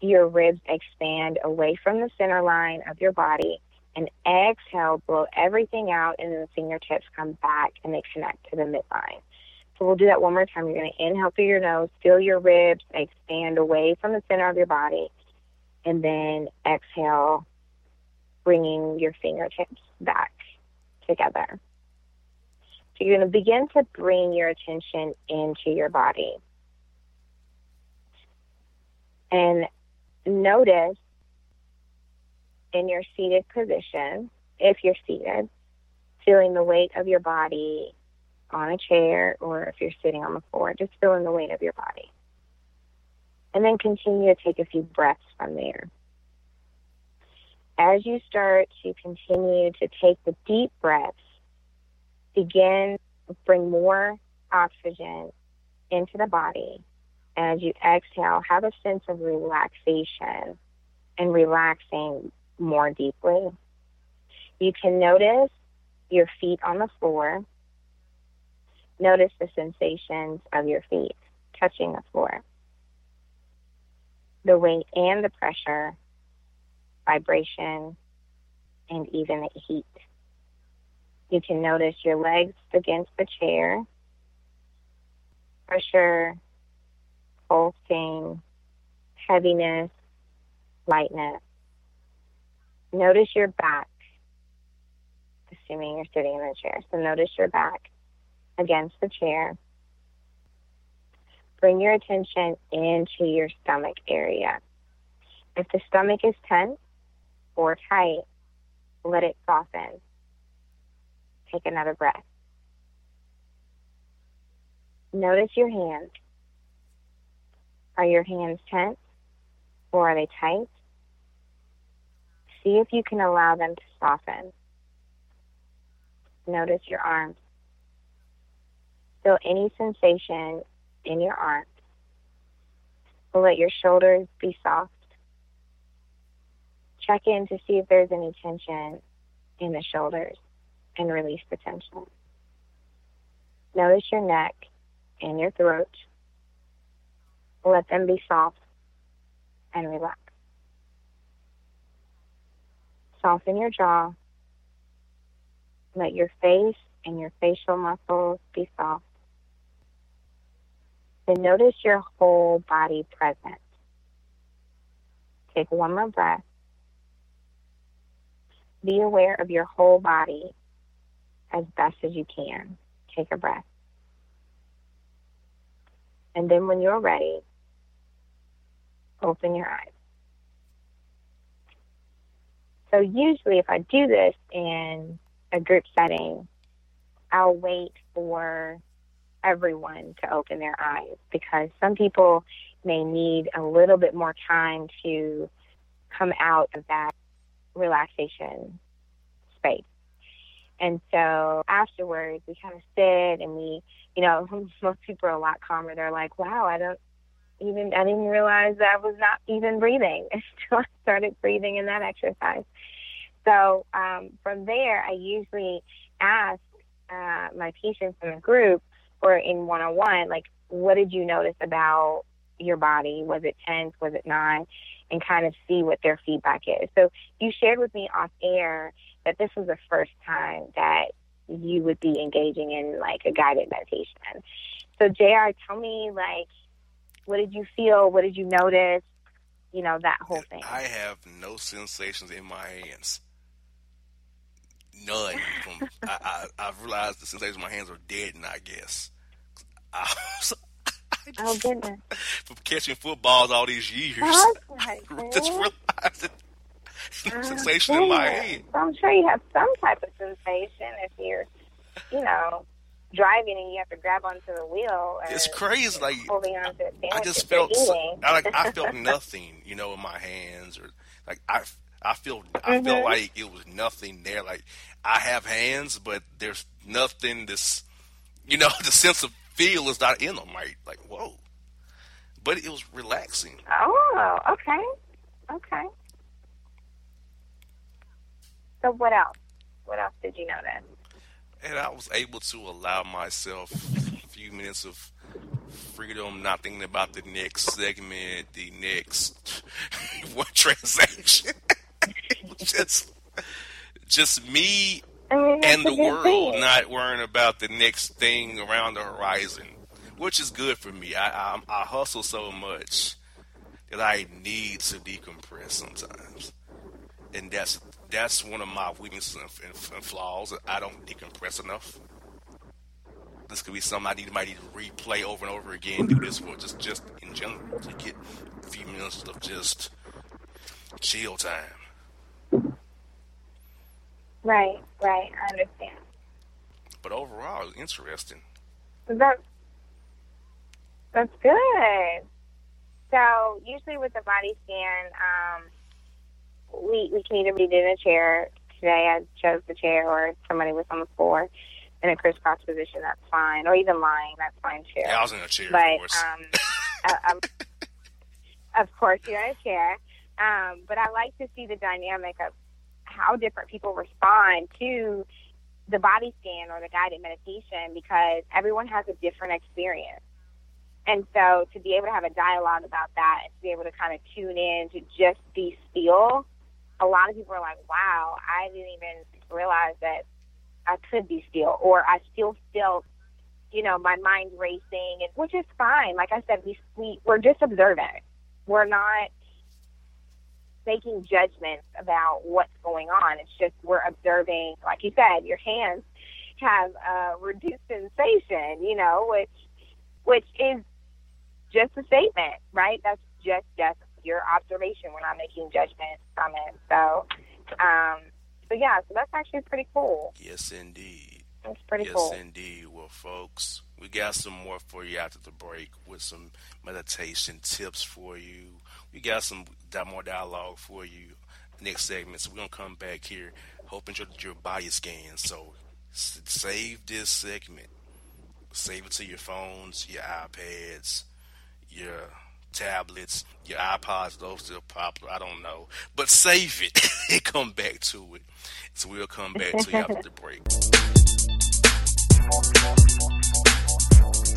your 0.01 0.27
ribs 0.27 0.59
expand 0.67 1.39
away 1.43 1.79
from 1.81 2.01
the 2.01 2.09
center 2.17 2.41
line 2.41 2.81
of 2.89 2.99
your 2.99 3.13
body 3.13 3.59
And 3.97 4.11
exhale, 4.27 5.01
blow 5.07 5.25
everything 5.35 5.89
out, 5.89 6.17
and 6.19 6.31
then 6.31 6.41
the 6.41 6.47
fingertips 6.55 7.05
come 7.15 7.31
back 7.41 7.73
and 7.83 7.91
they 7.91 8.03
connect 8.13 8.47
to 8.51 8.55
the 8.55 8.61
midline. 8.61 9.21
So 9.78 9.86
we'll 9.86 9.95
do 9.95 10.07
that 10.07 10.21
one 10.21 10.34
more 10.34 10.45
time. 10.45 10.65
You're 10.65 10.75
going 10.75 10.91
to 10.97 11.03
inhale 11.03 11.32
through 11.32 11.45
your 11.45 11.59
nose, 11.59 11.89
feel 12.01 12.19
your 12.19 12.39
ribs 12.39 12.84
expand 12.93 13.57
away 13.57 13.95
from 14.01 14.13
the 14.13 14.23
center 14.28 14.49
of 14.49 14.57
your 14.57 14.65
body, 14.65 15.09
and 15.86 16.03
then 16.03 16.47
exhale, 16.65 17.45
bringing 18.43 18.99
your 18.99 19.13
fingertips 19.21 19.82
back 20.01 20.34
together. 21.07 21.59
So 22.97 23.05
you're 23.05 23.17
going 23.17 23.32
to 23.32 23.32
begin 23.32 23.67
to 23.69 23.84
bring 23.93 24.34
your 24.34 24.49
attention 24.49 25.13
into 25.30 25.69
your 25.69 25.89
body. 25.89 26.36
And 29.32 29.65
notice 30.25 30.97
in 32.73 32.89
your 32.89 33.03
seated 33.15 33.45
position, 33.49 34.32
if 34.59 34.78
you're 34.84 34.95
seated, 35.05 35.49
feeling 36.25 36.53
the 36.55 36.63
weight 36.63 36.91
of 36.95 37.07
your 37.07 37.19
body 37.19 37.93
on 38.51 38.71
a 38.71 38.77
chair 38.77 39.37
or 39.39 39.63
if 39.63 39.75
you're 39.79 39.91
sitting 40.01 40.23
on 40.23 40.33
the 40.33 40.43
floor, 40.51 40.73
just 40.77 40.91
feeling 41.01 41.23
the 41.23 41.31
weight 41.31 41.51
of 41.51 41.61
your 41.61 41.73
body. 41.73 42.11
And 43.53 43.63
then 43.63 43.77
continue 43.77 44.33
to 44.33 44.43
take 44.43 44.59
a 44.59 44.65
few 44.65 44.83
breaths 44.83 45.21
from 45.37 45.55
there. 45.55 45.89
As 47.77 48.05
you 48.05 48.19
start 48.27 48.69
to 48.83 48.93
continue 49.01 49.71
to 49.73 49.87
take 50.01 50.23
the 50.25 50.35
deep 50.45 50.71
breaths, 50.81 51.17
begin 52.33 52.97
bring 53.45 53.69
more 53.69 54.17
oxygen 54.51 55.31
into 55.91 56.17
the 56.17 56.27
body. 56.27 56.81
As 57.35 57.61
you 57.61 57.73
exhale, 57.85 58.41
have 58.47 58.63
a 58.63 58.71
sense 58.83 59.03
of 59.07 59.21
relaxation 59.21 60.57
and 61.17 61.33
relaxing 61.33 62.31
more 62.57 62.91
deeply. 62.91 63.49
You 64.59 64.73
can 64.79 64.99
notice 64.99 65.51
your 66.09 66.27
feet 66.39 66.59
on 66.63 66.79
the 66.79 66.89
floor. 66.99 67.43
Notice 68.99 69.31
the 69.39 69.47
sensations 69.55 70.41
of 70.53 70.67
your 70.67 70.81
feet 70.89 71.15
touching 71.59 71.93
the 71.93 72.01
floor. 72.11 72.41
The 74.43 74.57
weight 74.57 74.87
and 74.95 75.23
the 75.23 75.29
pressure, 75.29 75.95
vibration, 77.05 77.95
and 78.89 79.07
even 79.13 79.41
the 79.41 79.49
heat. 79.67 79.85
You 81.29 81.41
can 81.41 81.61
notice 81.61 81.95
your 82.03 82.15
legs 82.15 82.53
against 82.73 83.11
the 83.17 83.27
chair, 83.39 83.83
pressure, 85.67 86.35
pulsing, 87.49 88.41
heaviness, 89.27 89.91
lightness. 90.87 91.41
Notice 92.93 93.27
your 93.35 93.49
back, 93.49 93.89
assuming 95.51 95.97
you're 95.97 96.05
sitting 96.13 96.33
in 96.33 96.39
the 96.39 96.55
chair. 96.59 96.79
So 96.89 96.97
notice 96.97 97.29
your 97.37 97.49
back 97.49 97.91
against 98.58 98.95
the 99.01 99.10
chair. 99.10 99.58
Bring 101.60 101.82
your 101.82 101.93
attention 101.93 102.55
into 102.72 103.26
your 103.26 103.49
stomach 103.64 103.97
area. 104.08 104.60
If 105.55 105.68
the 105.74 105.80
stomach 105.88 106.22
is 106.24 106.36
tense 106.47 106.78
or 107.55 107.78
tight, 107.89 108.22
let 109.03 109.24
it 109.24 109.36
soften. 109.45 109.99
Take 111.51 111.66
another 111.66 111.95
breath. 111.95 112.24
Notice 115.14 115.49
your 115.55 115.70
hands. 115.70 116.12
Are 117.97 118.05
your 118.05 118.24
hands 118.24 118.60
tense 118.70 118.97
or 119.91 120.12
are 120.12 120.16
they 120.16 120.28
tight? 120.39 120.70
See 122.64 122.78
if 122.78 122.88
you 122.91 123.01
can 123.01 123.22
allow 123.22 123.55
them 123.55 123.76
to 123.76 123.82
soften. 123.99 124.53
Notice 126.45 126.82
your 126.88 126.99
arms. 126.99 127.38
Feel 129.28 129.38
any 129.43 129.69
sensation 129.78 130.61
in 131.03 131.19
your 131.19 131.34
arms. 131.34 131.67
Let 133.34 133.57
your 133.57 133.69
shoulders 133.82 134.25
be 134.39 134.57
soft. 134.63 134.93
Check 137.01 137.23
in 137.25 137.45
to 137.47 137.57
see 137.67 137.73
if 137.73 137.89
there's 137.89 138.09
any 138.13 138.34
tension 138.41 139.01
in 139.59 139.73
the 139.73 139.84
shoulders 139.84 140.38
and 140.97 141.11
release 141.11 141.41
the 141.49 141.57
tension. 141.57 142.05
Notice 143.75 144.05
your 144.13 144.21
neck 144.21 144.55
and 145.21 145.38
your 145.38 145.51
throat. 145.51 145.91
Let 147.65 147.89
them 147.89 148.07
be 148.07 148.21
soft 148.30 148.59
and 149.73 149.89
relax. 149.89 150.19
Soften 153.21 153.57
your 153.57 153.71
jaw. 153.71 154.13
Let 155.95 156.13
your 156.13 156.32
face 156.41 156.78
and 157.05 157.19
your 157.19 157.34
facial 157.41 157.75
muscles 157.75 158.39
be 158.53 158.69
soft. 158.78 159.03
Then 161.28 161.41
notice 161.41 161.75
your 161.84 162.03
whole 162.17 162.63
body 162.67 163.05
present. 163.11 163.59
Take 165.53 165.69
one 165.71 165.93
more 165.93 166.07
breath. 166.07 166.43
Be 168.84 169.01
aware 169.01 169.36
of 169.36 169.51
your 169.51 169.65
whole 169.65 169.99
body 169.99 170.51
as 171.51 171.65
best 171.75 171.97
as 172.03 172.13
you 172.13 172.25
can. 172.34 172.78
Take 173.15 173.28
a 173.32 173.38
breath. 173.38 173.65
And 176.34 176.49
then 176.49 176.67
when 176.67 176.82
you're 176.82 176.99
ready, 176.99 177.41
open 179.21 179.55
your 179.55 179.67
eyes. 179.67 179.91
So 182.91 182.99
usually 182.99 183.57
if 183.57 183.69
I 183.69 183.80
do 183.80 184.07
this 184.07 184.36
in 184.51 185.19
a 185.51 185.59
group 185.59 185.84
setting, 185.97 186.47
I'll 187.32 187.55
wait 187.55 187.91
for 188.13 188.80
everyone 189.47 190.13
to 190.21 190.33
open 190.33 190.59
their 190.59 190.75
eyes 190.79 191.15
because 191.31 191.69
some 191.79 191.95
people 191.95 192.43
may 192.83 193.03
need 193.03 193.49
a 193.55 193.61
little 193.61 193.97
bit 193.97 194.13
more 194.13 194.35
time 194.47 194.87
to 195.03 195.49
come 196.17 196.33
out 196.39 196.69
of 196.75 196.83
that 196.89 197.11
relaxation 197.73 198.79
space. 199.57 199.83
And 200.79 200.99
so 201.11 201.63
afterwards, 201.67 202.43
we 202.45 202.55
kind 202.61 202.75
of 202.75 202.81
sit 202.95 203.41
and 203.43 203.55
we, 203.55 203.81
you 204.15 204.21
know, 204.21 204.47
most 204.81 205.01
people 205.01 205.29
are 205.29 205.33
a 205.33 205.39
lot 205.39 205.59
calmer. 205.65 205.95
They're 205.95 206.11
like, 206.11 206.37
wow, 206.37 206.65
I 206.65 206.77
don't 206.77 206.99
even, 207.59 207.93
I 207.93 208.03
didn't 208.03 208.27
realize 208.27 208.77
that 208.79 208.95
I 208.95 208.97
was 208.97 209.15
not 209.17 209.39
even 209.47 209.79
breathing 209.79 210.27
until 210.31 210.79
I 210.79 210.83
started 211.03 211.35
breathing 211.41 211.77
in 211.77 211.85
that 211.85 212.01
exercise. 212.01 212.63
So 213.45 213.85
um, 213.93 214.31
from 214.43 214.65
there, 214.65 215.01
I 215.01 215.13
usually 215.13 215.81
ask 216.19 216.59
uh, 217.09 217.47
my 217.57 217.71
patients 217.81 218.17
in 218.21 218.35
the 218.35 218.41
group 218.41 218.83
or 219.22 219.38
in 219.38 219.68
one 219.68 219.82
on 219.82 219.95
one, 219.95 220.30
like, 220.30 220.45
what 220.70 220.95
did 220.95 221.11
you 221.11 221.26
notice 221.26 221.55
about 221.61 222.24
your 222.59 222.78
body? 222.78 223.24
Was 223.24 223.43
it 223.43 223.55
tense? 223.65 223.93
Was 224.01 224.13
it 224.13 224.26
not? 224.26 224.68
And 225.09 225.24
kind 225.26 225.45
of 225.45 225.53
see 225.68 225.84
what 225.84 225.99
their 226.03 226.20
feedback 226.26 226.63
is. 226.68 226.89
So 226.95 227.11
you 227.39 227.51
shared 227.59 227.80
with 227.80 227.93
me 227.93 228.09
off 228.15 228.32
air 228.43 228.93
that 229.26 229.38
this 229.38 229.49
was 229.55 229.68
the 229.68 229.78
first 229.89 230.11
time 230.26 230.65
that 230.76 231.11
you 231.47 231.82
would 231.84 231.99
be 231.99 232.20
engaging 232.22 232.72
in 232.72 232.99
like 232.99 233.22
a 233.26 233.32
guided 233.32 233.70
meditation. 233.70 234.43
So 234.99 235.07
JR, 235.07 235.51
tell 235.65 235.80
me 235.80 236.11
like 236.13 236.47
what 237.28 237.38
did 237.38 237.53
you 237.53 237.65
feel? 237.76 238.09
What 238.09 238.22
did 238.22 238.36
you 238.36 238.45
notice? 238.45 239.03
You 239.74 239.84
know, 239.84 239.99
that 240.01 240.20
whole 240.22 240.41
thing. 240.49 240.61
I 240.70 240.82
have 240.82 241.18
no 241.39 241.57
sensations 241.57 242.32
in 242.32 242.45
my 242.45 242.68
hands. 242.68 243.22
None. 245.05 245.35
From 245.63 245.89
I, 246.03 246.47
I, 246.57 246.63
have 246.63 246.81
realized 246.81 247.21
the 247.21 247.25
sensations 247.25 247.55
in 247.55 247.61
my 247.61 247.69
hands 247.69 247.89
are 247.89 247.97
dead, 248.07 248.35
and 248.35 248.45
I 248.45 248.57
guess. 248.63 249.11
I, 249.93 250.13
just, 250.39 250.53
oh 251.39 251.57
goodness! 251.61 251.99
From 252.45 252.57
catching 252.63 252.95
footballs 252.95 253.51
all 253.51 253.65
these 253.65 253.91
years, 253.91 254.17
oh, 254.21 254.55
I 254.79 254.99
just 255.33 255.51
realized 255.51 256.23
it 256.23 256.31
oh, 257.33 257.41
sensation 257.41 257.95
in 257.95 258.09
my 258.09 258.27
head. 258.27 258.63
I'm 258.73 258.95
sure 258.95 259.11
you 259.11 259.27
have 259.27 259.41
some 259.53 259.67
type 259.81 260.03
of 260.03 260.09
sensation 260.17 260.93
if 261.03 261.11
you're, 261.17 261.45
you 262.11 262.23
know, 262.23 262.65
driving 263.13 263.57
and 263.57 263.71
you 263.71 263.77
have 263.79 263.89
to 263.89 263.97
grab 263.97 264.25
onto 264.25 264.53
the 264.55 264.65
wheel. 264.65 265.19
it's 265.29 265.47
crazy. 265.47 265.99
Like 265.99 266.15
holding 266.27 266.55
onto 266.55 266.83
I 267.11 267.21
just 267.21 267.47
felt, 267.47 267.75
so, 267.75 268.19
I, 268.23 268.31
like 268.31 268.47
I 268.53 268.71
felt 268.71 268.93
nothing, 268.93 269.61
you 269.65 269.75
know, 269.75 269.93
in 269.93 270.01
my 270.01 270.17
hands 270.17 270.77
or 270.77 270.89
like 271.27 271.39
I. 271.47 271.61
I 272.01 272.13
feel 272.13 272.43
I 272.63 272.77
mm-hmm. 272.77 272.85
feel 272.85 273.03
like 273.03 273.31
it 273.35 273.51
was 273.51 273.65
nothing 273.67 274.21
there. 274.23 274.43
Like 274.43 274.63
I 275.03 275.19
have 275.19 275.45
hands, 275.45 275.99
but 275.99 276.23
there's 276.39 276.65
nothing. 276.85 277.45
This, 277.45 277.83
you 278.47 278.57
know, 278.57 278.69
the 278.79 278.91
sense 278.91 279.23
of 279.23 279.31
feel 279.53 279.89
is 279.89 279.99
not 279.99 280.21
in 280.21 280.35
them. 280.35 280.49
Right? 280.53 280.75
Like 280.85 280.99
whoa, 281.09 281.33
but 282.43 282.57
it 282.57 282.69
was 282.69 282.83
relaxing. 282.93 283.57
Oh, 283.71 284.39
okay, 284.51 284.83
okay. 285.53 285.87
So 288.81 288.91
what 288.91 289.13
else? 289.13 289.37
What 289.85 289.99
else 289.99 290.13
did 290.21 290.37
you 290.37 290.45
notice? 290.45 290.83
And 291.63 291.79
I 291.79 291.89
was 291.89 292.09
able 292.13 292.39
to 292.39 292.57
allow 292.57 293.03
myself 293.03 293.71
a 293.73 294.27
few 294.27 294.51
minutes 294.51 294.85
of 294.85 295.11
freedom, 295.95 296.43
not 296.43 296.61
thinking 296.61 296.83
about 296.83 297.13
the 297.13 297.23
next 297.23 297.73
segment, 297.73 298.53
the 298.53 298.71
next 298.79 299.63
one 300.35 300.45
transaction. 300.53 301.53
just 302.58 303.14
just 304.08 304.47
me 304.49 305.03
I 305.30 305.36
mean, 305.36 305.64
and 305.64 305.86
the 305.86 305.93
world 305.93 306.53
thing. 306.53 306.62
not 306.62 306.89
worrying 306.89 307.22
about 307.22 307.60
the 307.60 307.68
next 307.68 308.16
thing 308.16 308.60
around 308.60 308.93
the 308.93 309.03
horizon, 309.03 309.68
which 310.18 310.39
is 310.39 310.49
good 310.49 310.78
for 310.78 310.91
me. 310.91 311.16
I 311.16 311.30
I, 311.30 311.62
I 311.68 311.82
hustle 311.84 312.24
so 312.24 312.51
much 312.51 313.16
that 313.91 313.99
I 313.99 314.26
need 314.43 314.80
to 314.82 314.99
decompress 314.99 315.72
sometimes, 315.72 316.53
and 317.34 317.51
that's 317.51 317.80
that's 318.10 318.43
one 318.43 318.62
of 318.62 318.68
my 318.70 318.93
weaknesses 318.99 319.36
and, 319.36 319.49
and, 319.66 319.91
and 319.95 320.03
flaws. 320.03 320.53
I 320.68 320.80
don't 320.80 321.05
decompress 321.05 321.64
enough. 321.64 321.99
This 323.49 323.62
could 323.62 323.74
be 323.74 323.80
something 323.80 324.08
I 324.08 324.14
need 324.14 324.34
might 324.34 324.47
need 324.47 324.58
to 324.58 324.78
replay 324.78 325.24
over 325.24 325.45
and 325.45 325.53
over 325.53 325.72
again. 325.72 326.08
Do 326.08 326.16
this 326.16 326.39
for 326.39 326.55
just 326.55 326.80
just 326.80 327.03
in 327.22 327.34
general 327.34 327.80
to 327.80 327.93
get 327.93 328.16
a 328.64 328.68
few 328.68 328.86
minutes 328.88 329.24
of 329.24 329.39
just 329.39 329.89
chill 330.99 331.38
time. 331.38 331.76
Right, 334.43 334.79
right. 335.01 335.31
I 335.43 335.51
understand. 335.51 335.97
But 337.01 337.11
overall, 337.11 337.67
it's 337.67 337.77
interesting. 337.77 338.41
That, 339.07 339.39
that's 341.13 341.31
good. 341.41 342.21
So 343.11 343.61
usually 343.65 343.97
with 343.97 344.13
the 344.13 344.21
body 344.21 344.53
scan, 344.65 345.05
um, 345.15 345.63
we 346.83 347.09
we 347.13 347.23
can 347.23 347.37
either 347.37 347.53
be 347.53 347.63
in 347.63 347.73
a 347.73 347.95
chair. 347.97 348.49
Today 348.75 349.07
I 349.17 349.21
chose 349.41 349.61
the 349.67 349.73
chair, 349.73 350.09
or 350.09 350.33
somebody 350.47 350.71
was 350.73 350.85
on 350.91 350.99
the 350.99 351.07
floor 351.15 351.49
in 352.03 352.09
a 352.09 352.15
crisscross 352.15 352.59
position. 352.65 353.01
That's 353.01 353.19
fine, 353.31 353.67
or 353.67 353.75
even 353.75 354.01
lying. 354.01 354.35
That's 354.37 354.55
fine 354.61 354.83
too. 354.83 355.01
Yeah, 355.05 355.17
I 355.17 355.21
was 355.21 355.31
in 355.31 355.39
a 355.39 355.47
chair, 355.47 355.69
but 355.71 355.93
of 355.93 355.99
course. 355.99 356.23
um, 356.23 356.45
uh, 357.05 357.31
um, 357.31 357.39
of 358.79 358.97
course 358.97 359.19
you're 359.27 359.41
in 359.41 359.51
a 359.51 359.63
chair. 359.63 359.97
Um, 360.38 360.81
but 360.88 360.97
I 360.97 361.09
like 361.11 361.38
to 361.39 361.47
see 361.55 361.65
the 361.65 361.75
dynamic 361.75 362.35
of 362.45 362.53
how 363.03 363.35
different 363.35 363.69
people 363.69 363.93
respond 363.93 364.69
to 364.79 365.25
the 365.89 365.99
body 365.99 366.33
scan 366.41 366.69
or 366.69 366.81
the 366.81 366.89
guided 366.89 367.21
meditation 367.21 367.93
because 367.93 368.43
everyone 368.53 368.88
has 368.88 369.05
a 369.07 369.13
different 369.13 369.53
experience. 369.53 370.21
And 371.07 371.25
so 371.33 371.67
to 371.73 371.79
be 371.79 371.95
able 371.95 372.07
to 372.07 372.13
have 372.13 372.25
a 372.25 372.29
dialogue 372.29 372.83
about 372.83 373.09
that 373.15 373.43
and 373.45 373.53
to 373.55 373.61
be 373.61 373.71
able 373.71 373.83
to 373.83 373.91
kind 373.91 374.13
of 374.13 374.19
tune 374.35 374.57
in 374.57 374.89
to 374.91 374.99
just 375.17 375.39
be 375.55 375.77
still, 375.89 376.45
a 376.99 377.05
lot 377.05 377.29
of 377.29 377.35
people 377.35 377.53
are 377.53 377.61
like, 377.61 377.77
wow, 377.89 378.35
I 378.43 378.67
didn't 378.67 378.89
even 378.89 379.23
realize 379.49 379.95
that 380.01 380.23
I 380.85 380.97
could 381.09 381.27
be 381.27 381.45
still 381.49 381.77
or 381.81 382.03
I 382.05 382.19
still 382.33 382.55
felt 382.73 383.05
you 383.71 383.83
know, 383.83 383.97
my 383.97 384.15
mind 384.17 384.51
racing, 384.57 385.19
and 385.21 385.29
which 385.35 385.53
is 385.53 385.65
fine. 385.77 386.15
Like 386.15 386.31
I 386.31 386.41
said, 386.47 386.61
we 386.65 386.79
we 386.95 387.19
we're 387.25 387.38
just 387.38 387.61
observant. 387.61 388.23
We're 388.65 388.85
not 388.85 389.29
making 390.88 391.27
judgments 391.29 391.83
about 391.99 392.41
what's 392.43 392.75
going 392.83 393.09
on. 393.09 393.39
It's 393.39 393.51
just 393.59 393.73
we're 393.83 394.01
observing. 394.07 394.75
Like 394.83 395.03
you 395.03 395.11
said, 395.15 395.45
your 395.45 395.57
hands 395.57 396.03
have 396.59 396.91
a 396.95 397.33
reduced 397.39 397.83
sensation. 397.88 398.81
You 398.81 398.95
know, 398.95 399.27
which 399.29 399.49
which 400.23 400.45
is 400.59 400.81
just 401.71 401.91
a 401.97 402.03
statement, 402.05 402.55
right? 402.73 402.99
That's 403.03 403.21
just 403.43 403.65
just 403.77 403.99
your 404.23 404.41
observation. 404.53 405.11
We're 405.13 405.21
not 405.21 405.38
making 405.38 405.69
judgments 405.71 406.23
from 406.33 406.53
it. 406.67 406.75
So, 406.89 407.25
um, 407.79 408.19
so 408.67 408.75
yeah, 408.75 408.99
so 409.07 409.13
that's 409.13 409.29
actually 409.33 409.61
pretty 409.61 409.88
cool. 409.93 410.33
yes, 410.39 410.71
indeed. 410.71 411.43
That's 411.63 411.81
pretty 411.88 412.05
yes, 412.05 412.13
cool. 412.15 412.29
Yes, 412.31 412.41
indeed. 412.41 412.88
Well, 412.88 413.09
folks, 413.09 413.81
we 413.99 414.07
got 414.07 414.35
some 414.35 414.53
more 414.53 414.79
for 414.79 415.03
you 415.03 415.17
after 415.17 415.39
the 415.39 415.51
break 415.51 415.89
with 416.05 416.21
some 416.21 416.51
meditation 416.85 417.59
tips 417.63 418.03
for 418.03 418.37
you. 418.37 418.81
We 419.13 419.19
got 419.19 419.43
some 419.43 419.65
more 420.07 420.23
dialogue 420.23 420.77
for 420.77 421.05
you 421.05 421.35
next 421.81 422.05
segment. 422.05 422.41
So 422.41 422.51
we're 422.51 422.57
gonna 422.57 422.69
come 422.69 422.95
back 422.95 423.25
here, 423.25 423.53
hoping 423.85 424.15
your 424.17 424.27
your 424.39 424.55
body 424.55 424.89
scan. 424.89 425.37
So 425.37 425.73
save 426.11 427.05
this 427.05 427.29
segment, 427.29 427.87
save 428.71 429.05
it 429.05 429.11
to 429.13 429.25
your 429.25 429.37
phones, 429.37 430.07
your 430.09 430.23
iPads, 430.23 431.23
your 431.89 432.29
tablets, 432.73 433.45
your 433.65 433.79
iPods. 433.79 434.37
Those 434.37 434.63
still 434.63 434.81
popular. 434.87 435.33
I 435.33 435.39
don't 435.39 435.61
know, 435.61 435.87
but 436.15 436.29
save 436.29 436.81
it 436.83 437.09
and 437.31 437.43
come 437.43 437.71
back 437.71 437.99
to 438.01 438.35
it. 438.35 438.41
So 438.93 439.09
we'll 439.09 439.27
come 439.27 439.53
back 439.53 439.77
to 439.77 439.91
you 439.91 439.97
after 439.97 440.21
the 440.21 440.29
break. 440.29 440.61
Bye. 444.20 444.57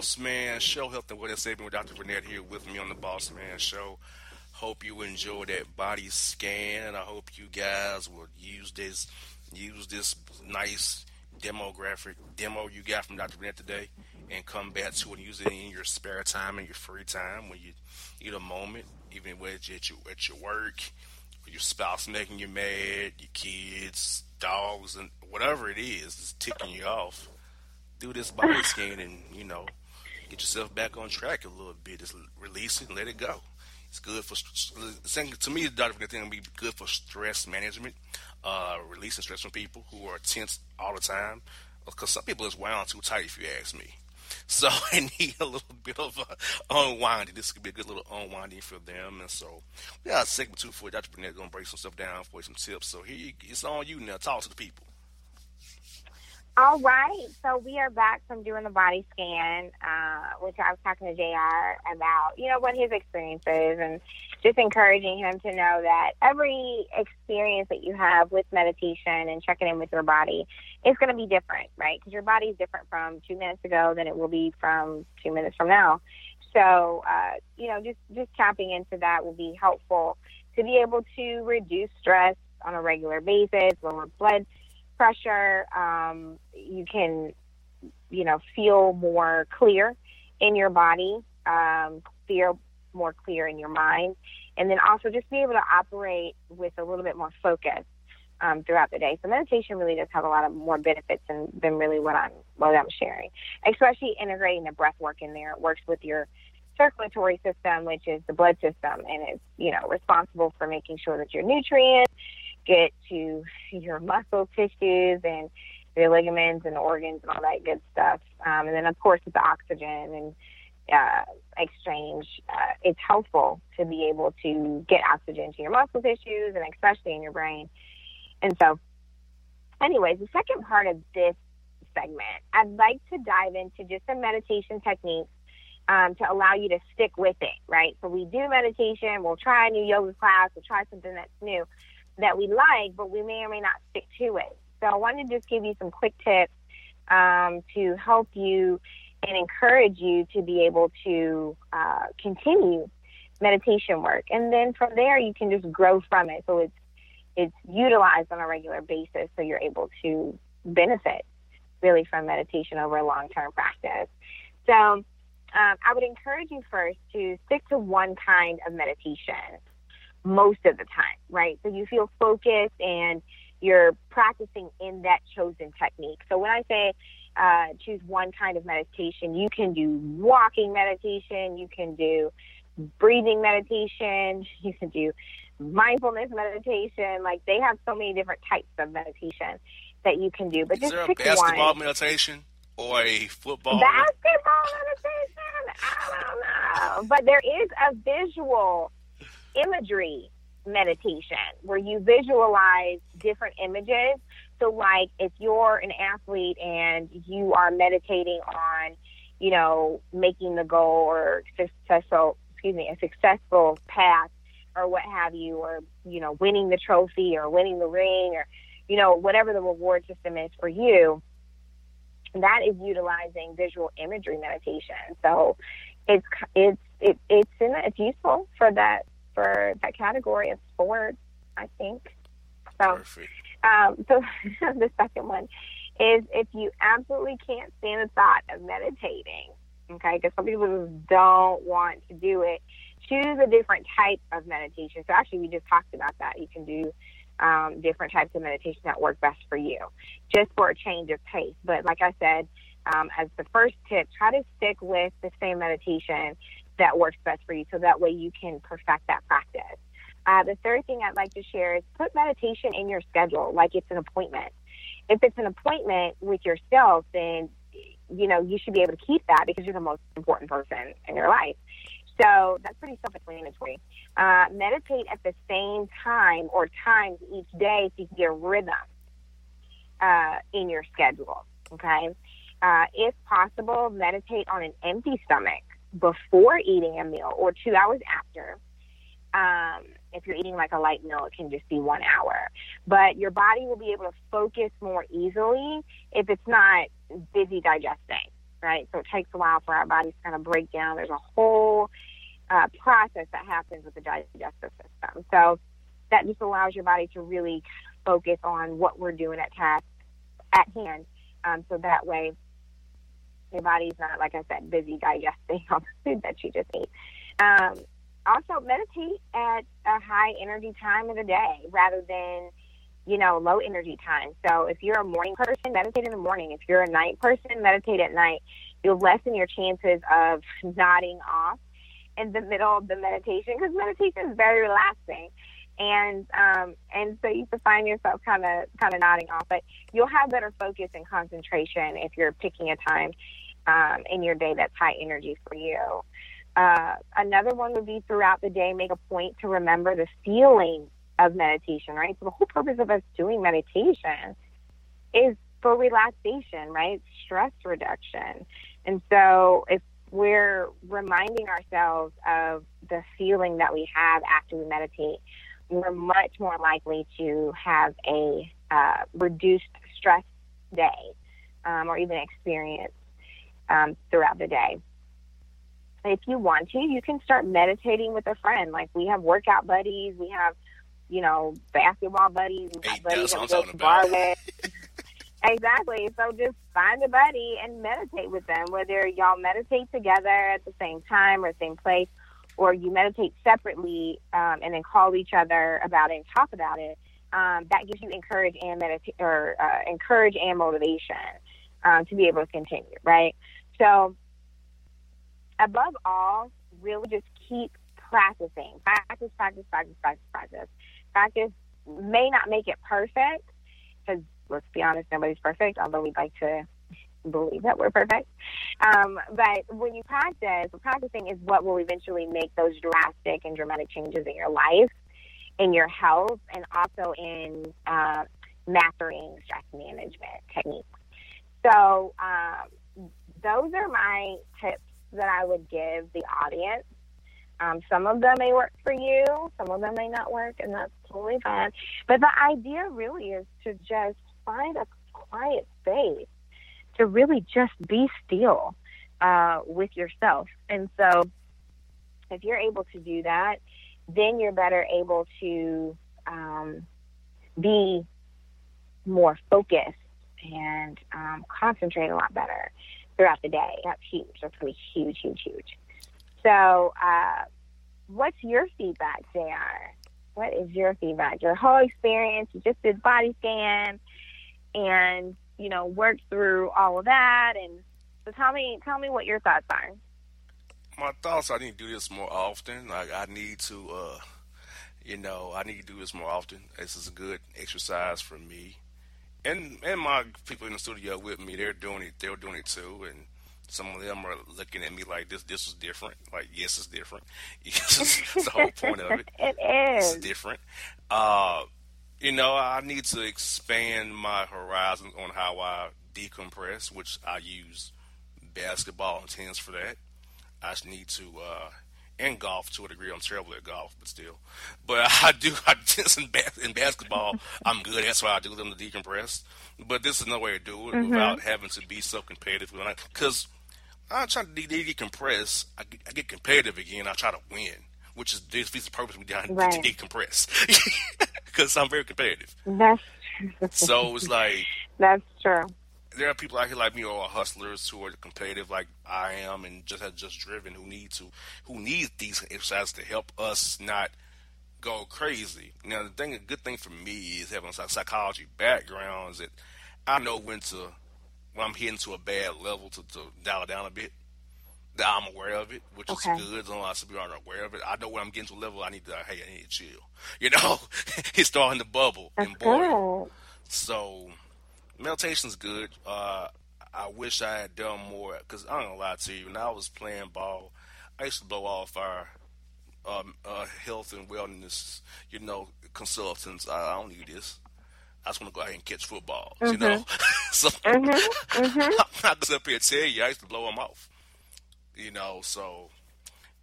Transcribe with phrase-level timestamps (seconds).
[0.00, 1.92] Bossman Show, Health and Wellness Saving with Dr.
[1.92, 3.98] Vernette here with me on the Bossman Show.
[4.52, 9.08] Hope you enjoy that body scan, I hope you guys will use this
[9.52, 10.16] use this
[10.48, 11.04] nice
[11.42, 13.36] demographic demo you got from Dr.
[13.36, 13.90] Vernette today,
[14.30, 17.04] and come back to it and use it in your spare time and your free
[17.04, 17.72] time when you
[18.20, 20.80] get a moment, even when it's at your at your work,
[21.46, 26.70] or your spouse making you mad, your kids, dogs, and whatever it is is ticking
[26.70, 27.28] you off
[27.98, 29.66] do this body scan and you know
[30.30, 31.98] get yourself back on track a little bit.
[31.98, 33.40] Just release it and let it go.
[33.88, 35.64] It's good for to me.
[35.64, 37.96] The doctor thing will be good for stress management,
[38.44, 41.42] uh, releasing stress from people who are tense all the time.
[41.84, 43.86] Because some people is wound too tight, if you ask me.
[44.46, 47.34] So I need a little bit of a unwinding.
[47.34, 49.20] This could be a good little unwinding for them.
[49.20, 49.62] And so
[50.04, 50.90] we got a segment two for.
[50.90, 51.10] Dr.
[51.12, 52.86] Vernette going to break some stuff down for you, some tips.
[52.88, 54.18] So here you, it's on you now.
[54.18, 54.86] Talk to the people.
[56.60, 60.78] All right, so we are back from doing the body scan, uh, which I was
[60.84, 63.98] talking to JR about, you know, what his experience is and
[64.42, 69.68] just encouraging him to know that every experience that you have with meditation and checking
[69.68, 70.46] in with your body
[70.84, 71.98] is going to be different, right?
[71.98, 75.32] Because your body is different from two minutes ago than it will be from two
[75.32, 76.02] minutes from now.
[76.52, 80.18] So, uh, you know, just, just tapping into that will be helpful
[80.56, 84.44] to be able to reduce stress on a regular basis, lower blood
[85.00, 85.64] pressure.
[85.74, 87.32] Um, you can,
[88.10, 89.96] you know, feel more clear
[90.40, 92.58] in your body, um, feel
[92.92, 94.16] more clear in your mind,
[94.58, 97.82] and then also just be able to operate with a little bit more focus
[98.42, 99.18] um, throughout the day.
[99.22, 102.32] So meditation really does have a lot of more benefits than, than really what I'm
[102.56, 103.30] what I'm sharing,
[103.66, 105.52] especially integrating the breath work in there.
[105.52, 106.28] It works with your
[106.76, 111.16] circulatory system, which is the blood system, and it's you know responsible for making sure
[111.16, 112.12] that your nutrients
[112.70, 113.42] get to
[113.72, 115.50] your muscle tissues and
[115.96, 118.20] your ligaments and organs and all that good stuff.
[118.46, 120.34] Um, and then, of course, with the oxygen and
[120.92, 121.24] uh,
[121.58, 126.64] exchange, uh, it's helpful to be able to get oxygen to your muscle tissues and
[126.72, 127.68] especially in your brain.
[128.40, 128.78] And so,
[129.82, 131.34] anyways, the second part of this
[131.92, 135.28] segment, I'd like to dive into just some meditation techniques
[135.88, 137.96] um, to allow you to stick with it, right?
[138.00, 141.66] So we do meditation, we'll try a new yoga class, we'll try something that's new
[142.20, 144.56] that we like, but we may or may not stick to it.
[144.80, 146.52] So I want to just give you some quick tips
[147.08, 148.80] um, to help you
[149.26, 152.88] and encourage you to be able to uh, continue
[153.40, 156.44] meditation work, and then from there you can just grow from it.
[156.46, 156.72] So it's
[157.36, 161.24] it's utilized on a regular basis, so you're able to benefit
[161.82, 164.08] really from meditation over a long term practice.
[164.66, 165.04] So um,
[165.54, 169.58] I would encourage you first to stick to one kind of meditation
[170.24, 171.58] most of the time, right?
[171.62, 173.22] So you feel focused and
[173.60, 176.20] you're practicing in that chosen technique.
[176.28, 176.92] So when I say
[177.36, 182.32] uh, choose one kind of meditation, you can do walking meditation, you can do
[182.98, 185.12] breathing meditation, you can do
[185.58, 187.22] mindfulness meditation.
[187.22, 189.58] Like they have so many different types of meditation
[190.04, 190.64] that you can do.
[190.66, 191.78] But Is just there a pick basketball one.
[191.78, 192.44] meditation
[192.76, 193.78] or a football?
[193.78, 195.30] Basketball meditation?
[195.82, 197.08] I don't know.
[197.08, 198.90] But there is a visual
[199.54, 200.30] imagery
[200.66, 204.20] meditation where you visualize different images.
[204.60, 208.96] So, like if you're an athlete and you are meditating on,
[209.38, 214.30] you know, making the goal or successful, excuse me, a successful path
[214.76, 218.46] or what have you, or, you know, winning the trophy or winning the ring or,
[218.88, 221.22] you know, whatever the reward system is for you,
[222.34, 225.16] that is utilizing visual imagery meditation.
[225.22, 225.56] So
[226.06, 229.06] it's, it's, it, it's, in, it's useful for that
[229.40, 231.16] for that category of sports,
[231.56, 232.14] I think.
[232.80, 233.00] So,
[233.64, 234.22] um, so
[234.60, 235.44] the second one
[235.98, 239.50] is if you absolutely can't stand the thought of meditating,
[239.90, 242.60] okay, because some people just don't want to do it,
[243.08, 245.04] choose a different type of meditation.
[245.06, 246.38] So, actually, we just talked about that.
[246.38, 246.92] You can do
[247.38, 249.78] um, different types of meditation that work best for you,
[250.34, 251.54] just for a change of pace.
[251.64, 252.46] But, like I said,
[252.94, 256.36] um, as the first tip, try to stick with the same meditation
[256.80, 259.78] that works best for you so that way you can perfect that practice.
[260.26, 263.74] Uh, the third thing I'd like to share is put meditation in your schedule like
[263.74, 264.52] it's an appointment.
[265.08, 267.48] If it's an appointment with yourself, then
[268.12, 270.94] you know you should be able to keep that because you're the most important person
[271.08, 271.56] in your life.
[272.20, 273.80] So that's pretty self-explanatory.
[274.16, 278.32] Uh, meditate at the same time or times each day so you can get a
[278.32, 278.74] rhythm
[280.00, 281.44] uh, in your schedule.
[281.72, 282.10] Okay.
[282.60, 285.62] Uh, if possible, meditate on an empty stomach
[285.98, 288.58] before eating a meal or two hours after.
[289.32, 292.50] Um, if you're eating like a light meal, it can just be one hour.
[292.86, 295.82] But your body will be able to focus more easily
[296.12, 296.88] if it's not
[297.32, 298.30] busy digesting,
[298.62, 298.88] right?
[298.92, 300.96] So it takes a while for our bodies to kind of break down.
[300.96, 301.90] There's a whole
[302.50, 305.24] uh, process that happens with the digestive system.
[305.30, 305.60] So
[306.10, 307.62] that just allows your body to really
[308.04, 309.84] focus on what we're doing at task
[310.52, 311.06] at hand.
[311.44, 312.32] Um, so that way
[313.52, 316.90] your body's not, like I said, busy digesting all the food that you just ate.
[317.38, 317.74] Um,
[318.26, 322.50] also, meditate at a high energy time of the day rather than,
[323.06, 324.30] you know, low energy time.
[324.46, 326.52] So if you're a morning person, meditate in the morning.
[326.52, 328.42] If you're a night person, meditate at night.
[328.84, 330.42] You'll lessen your chances of
[330.76, 331.58] nodding off
[332.16, 335.30] in the middle of the meditation because meditation is very relaxing
[335.80, 339.62] and um, and so you can find yourself kind of kind of nodding off, but
[339.92, 343.12] you'll have better focus and concentration if you're picking a time
[343.66, 346.02] um, in your day that's high energy for you.
[346.56, 350.88] Uh, another one would be throughout the day, make a point to remember the feeling
[351.18, 352.16] of meditation, right?
[352.18, 354.34] So the whole purpose of us doing meditation
[355.14, 357.02] is for relaxation, right?
[357.24, 358.46] Stress reduction.
[358.84, 365.20] And so if we're reminding ourselves of the feeling that we have after we meditate,
[365.68, 369.64] we're much more likely to have a uh, reduced
[369.96, 370.24] stress
[370.74, 371.12] day
[371.64, 372.92] um, or even experience
[373.70, 374.78] um, throughout the day.
[376.04, 378.72] If you want to, you can start meditating with a friend.
[378.72, 380.54] Like we have workout buddies, we have,
[381.08, 384.38] you know, basketball buddies, we have buddies that what we I'm go to bar with.
[385.42, 386.08] Exactly.
[386.18, 390.74] So just find a buddy and meditate with them, whether y'all meditate together at the
[390.78, 392.08] same time or same place,
[392.56, 396.78] or you meditate separately um, and then call each other about it and talk about
[396.78, 396.98] it.
[397.32, 401.16] Um, that gives you encourage and medita- or uh, encourage and motivation
[401.84, 403.34] um, to be able to continue, right?
[403.80, 404.14] So,
[405.58, 406.50] above all,
[406.82, 408.74] really just keep practicing.
[408.84, 410.68] Practice, practice, practice, practice, practice.
[411.12, 411.50] Practice
[411.86, 413.48] may not make it perfect
[414.04, 416.66] because let's be honest, nobody's perfect, although we'd like to
[417.30, 418.28] believe that we're perfect.
[418.80, 423.88] Um, but when you practice, practicing is what will eventually make those drastic and dramatic
[423.90, 424.90] changes in your life,
[425.58, 428.24] in your health, and also in uh,
[428.66, 430.88] mastering stress management techniques.
[431.64, 432.68] So, um,
[433.42, 434.82] those are my tips
[435.12, 436.84] that I would give the audience.
[437.60, 439.24] Um, some of them may work for you,
[439.58, 441.72] some of them may not work, and that's totally fine.
[442.08, 446.26] But the idea really is to just find a quiet space
[446.96, 448.74] to really just be still
[449.20, 450.48] uh, with yourself.
[450.68, 451.22] And so,
[452.30, 453.56] if you're able to do that,
[454.08, 456.86] then you're better able to um,
[457.60, 458.06] be
[459.04, 459.94] more focused
[460.50, 462.70] and um, concentrate a lot better
[463.20, 463.76] throughout the day.
[463.84, 464.38] That's huge.
[464.40, 465.78] That's going to be huge, huge, huge.
[466.42, 467.44] So, uh,
[468.06, 469.92] what's your feedback, JR?
[470.32, 471.42] What is your feedback?
[471.42, 474.00] Your whole experience, you just did body scan
[474.74, 477.54] and, you know, worked through all of that.
[477.62, 477.80] And
[478.24, 479.90] so tell me, tell me what your thoughts are.
[480.98, 481.50] my thoughts.
[481.50, 482.88] I need to do this more often.
[482.88, 484.18] Like I need to, uh,
[485.04, 486.60] you know, I need to do this more often.
[486.78, 488.76] This is a good exercise for me,
[489.44, 491.56] and and my people in the studio with me.
[491.56, 492.12] They're doing it.
[492.18, 493.24] They're doing it too, and
[493.68, 495.42] some of them are looking at me like this.
[495.44, 496.16] This is different.
[496.32, 497.24] Like yes, it's different.
[497.64, 499.28] Yes, it's the whole point of it.
[499.38, 500.60] it It's different.
[501.10, 501.64] Uh,
[502.20, 507.92] you know, I need to expand my horizons on how I decompress, which I use
[508.54, 509.96] basketball and tennis for that.
[510.62, 511.70] I just need to, uh,
[512.20, 513.10] and golf to a degree.
[513.12, 514.38] I'm terrible at golf, but still.
[514.86, 518.04] But I do, I tennis in, bas- and basketball, I'm good.
[518.04, 519.42] That's why I do them to decompress.
[519.86, 521.10] But this is no way to do it mm-hmm.
[521.10, 522.72] without having to be so competitive.
[523.12, 523.48] Because
[524.10, 525.64] I'm trying to de- de- decompress.
[525.78, 527.06] I get, I get competitive again.
[527.08, 527.74] I try to win,
[528.14, 529.72] which is defeats the purpose we down Right.
[529.72, 530.46] to decompress.
[531.50, 532.54] Because I'm very competitive.
[532.64, 533.02] That's
[533.72, 534.64] So it's like
[534.98, 535.64] that's true.
[536.16, 539.32] There are people out here like me who are hustlers who are competitive like I
[539.34, 541.24] am and just have just driven who need to
[541.64, 544.10] who need these exercises to help us not
[544.80, 545.72] go crazy.
[545.84, 549.50] Now the thing a good thing for me is having a psychology background is that
[550.06, 550.92] I know when to
[551.54, 554.12] when I'm hitting to a bad level to, to dial it down a bit.
[554.96, 556.32] That I'm aware of it, which Okay.
[556.32, 556.60] is good.
[556.60, 558.62] As long as people aren't aware of it, I know when I'm getting to a
[558.62, 559.88] level I need to hey I need to chill.
[560.40, 560.78] You know,
[561.34, 563.30] it's starting to bubble That's and boil.
[563.68, 564.28] So
[565.00, 565.90] meditation's good.
[566.06, 566.48] Uh,
[566.92, 569.46] I wish I had done more because I'm gonna lie to you.
[569.46, 570.72] When I was playing ball,
[571.18, 572.28] I used to blow off our
[573.06, 576.68] um, uh, health and wellness, you know, consultants.
[576.68, 577.58] I, I don't need this.
[578.24, 580.04] I just want to go out and catch footballs, you know.
[580.52, 583.22] so I'm not just up here to tell you.
[583.22, 584.08] I used to blow them off,
[584.94, 585.40] you know.
[585.42, 585.88] So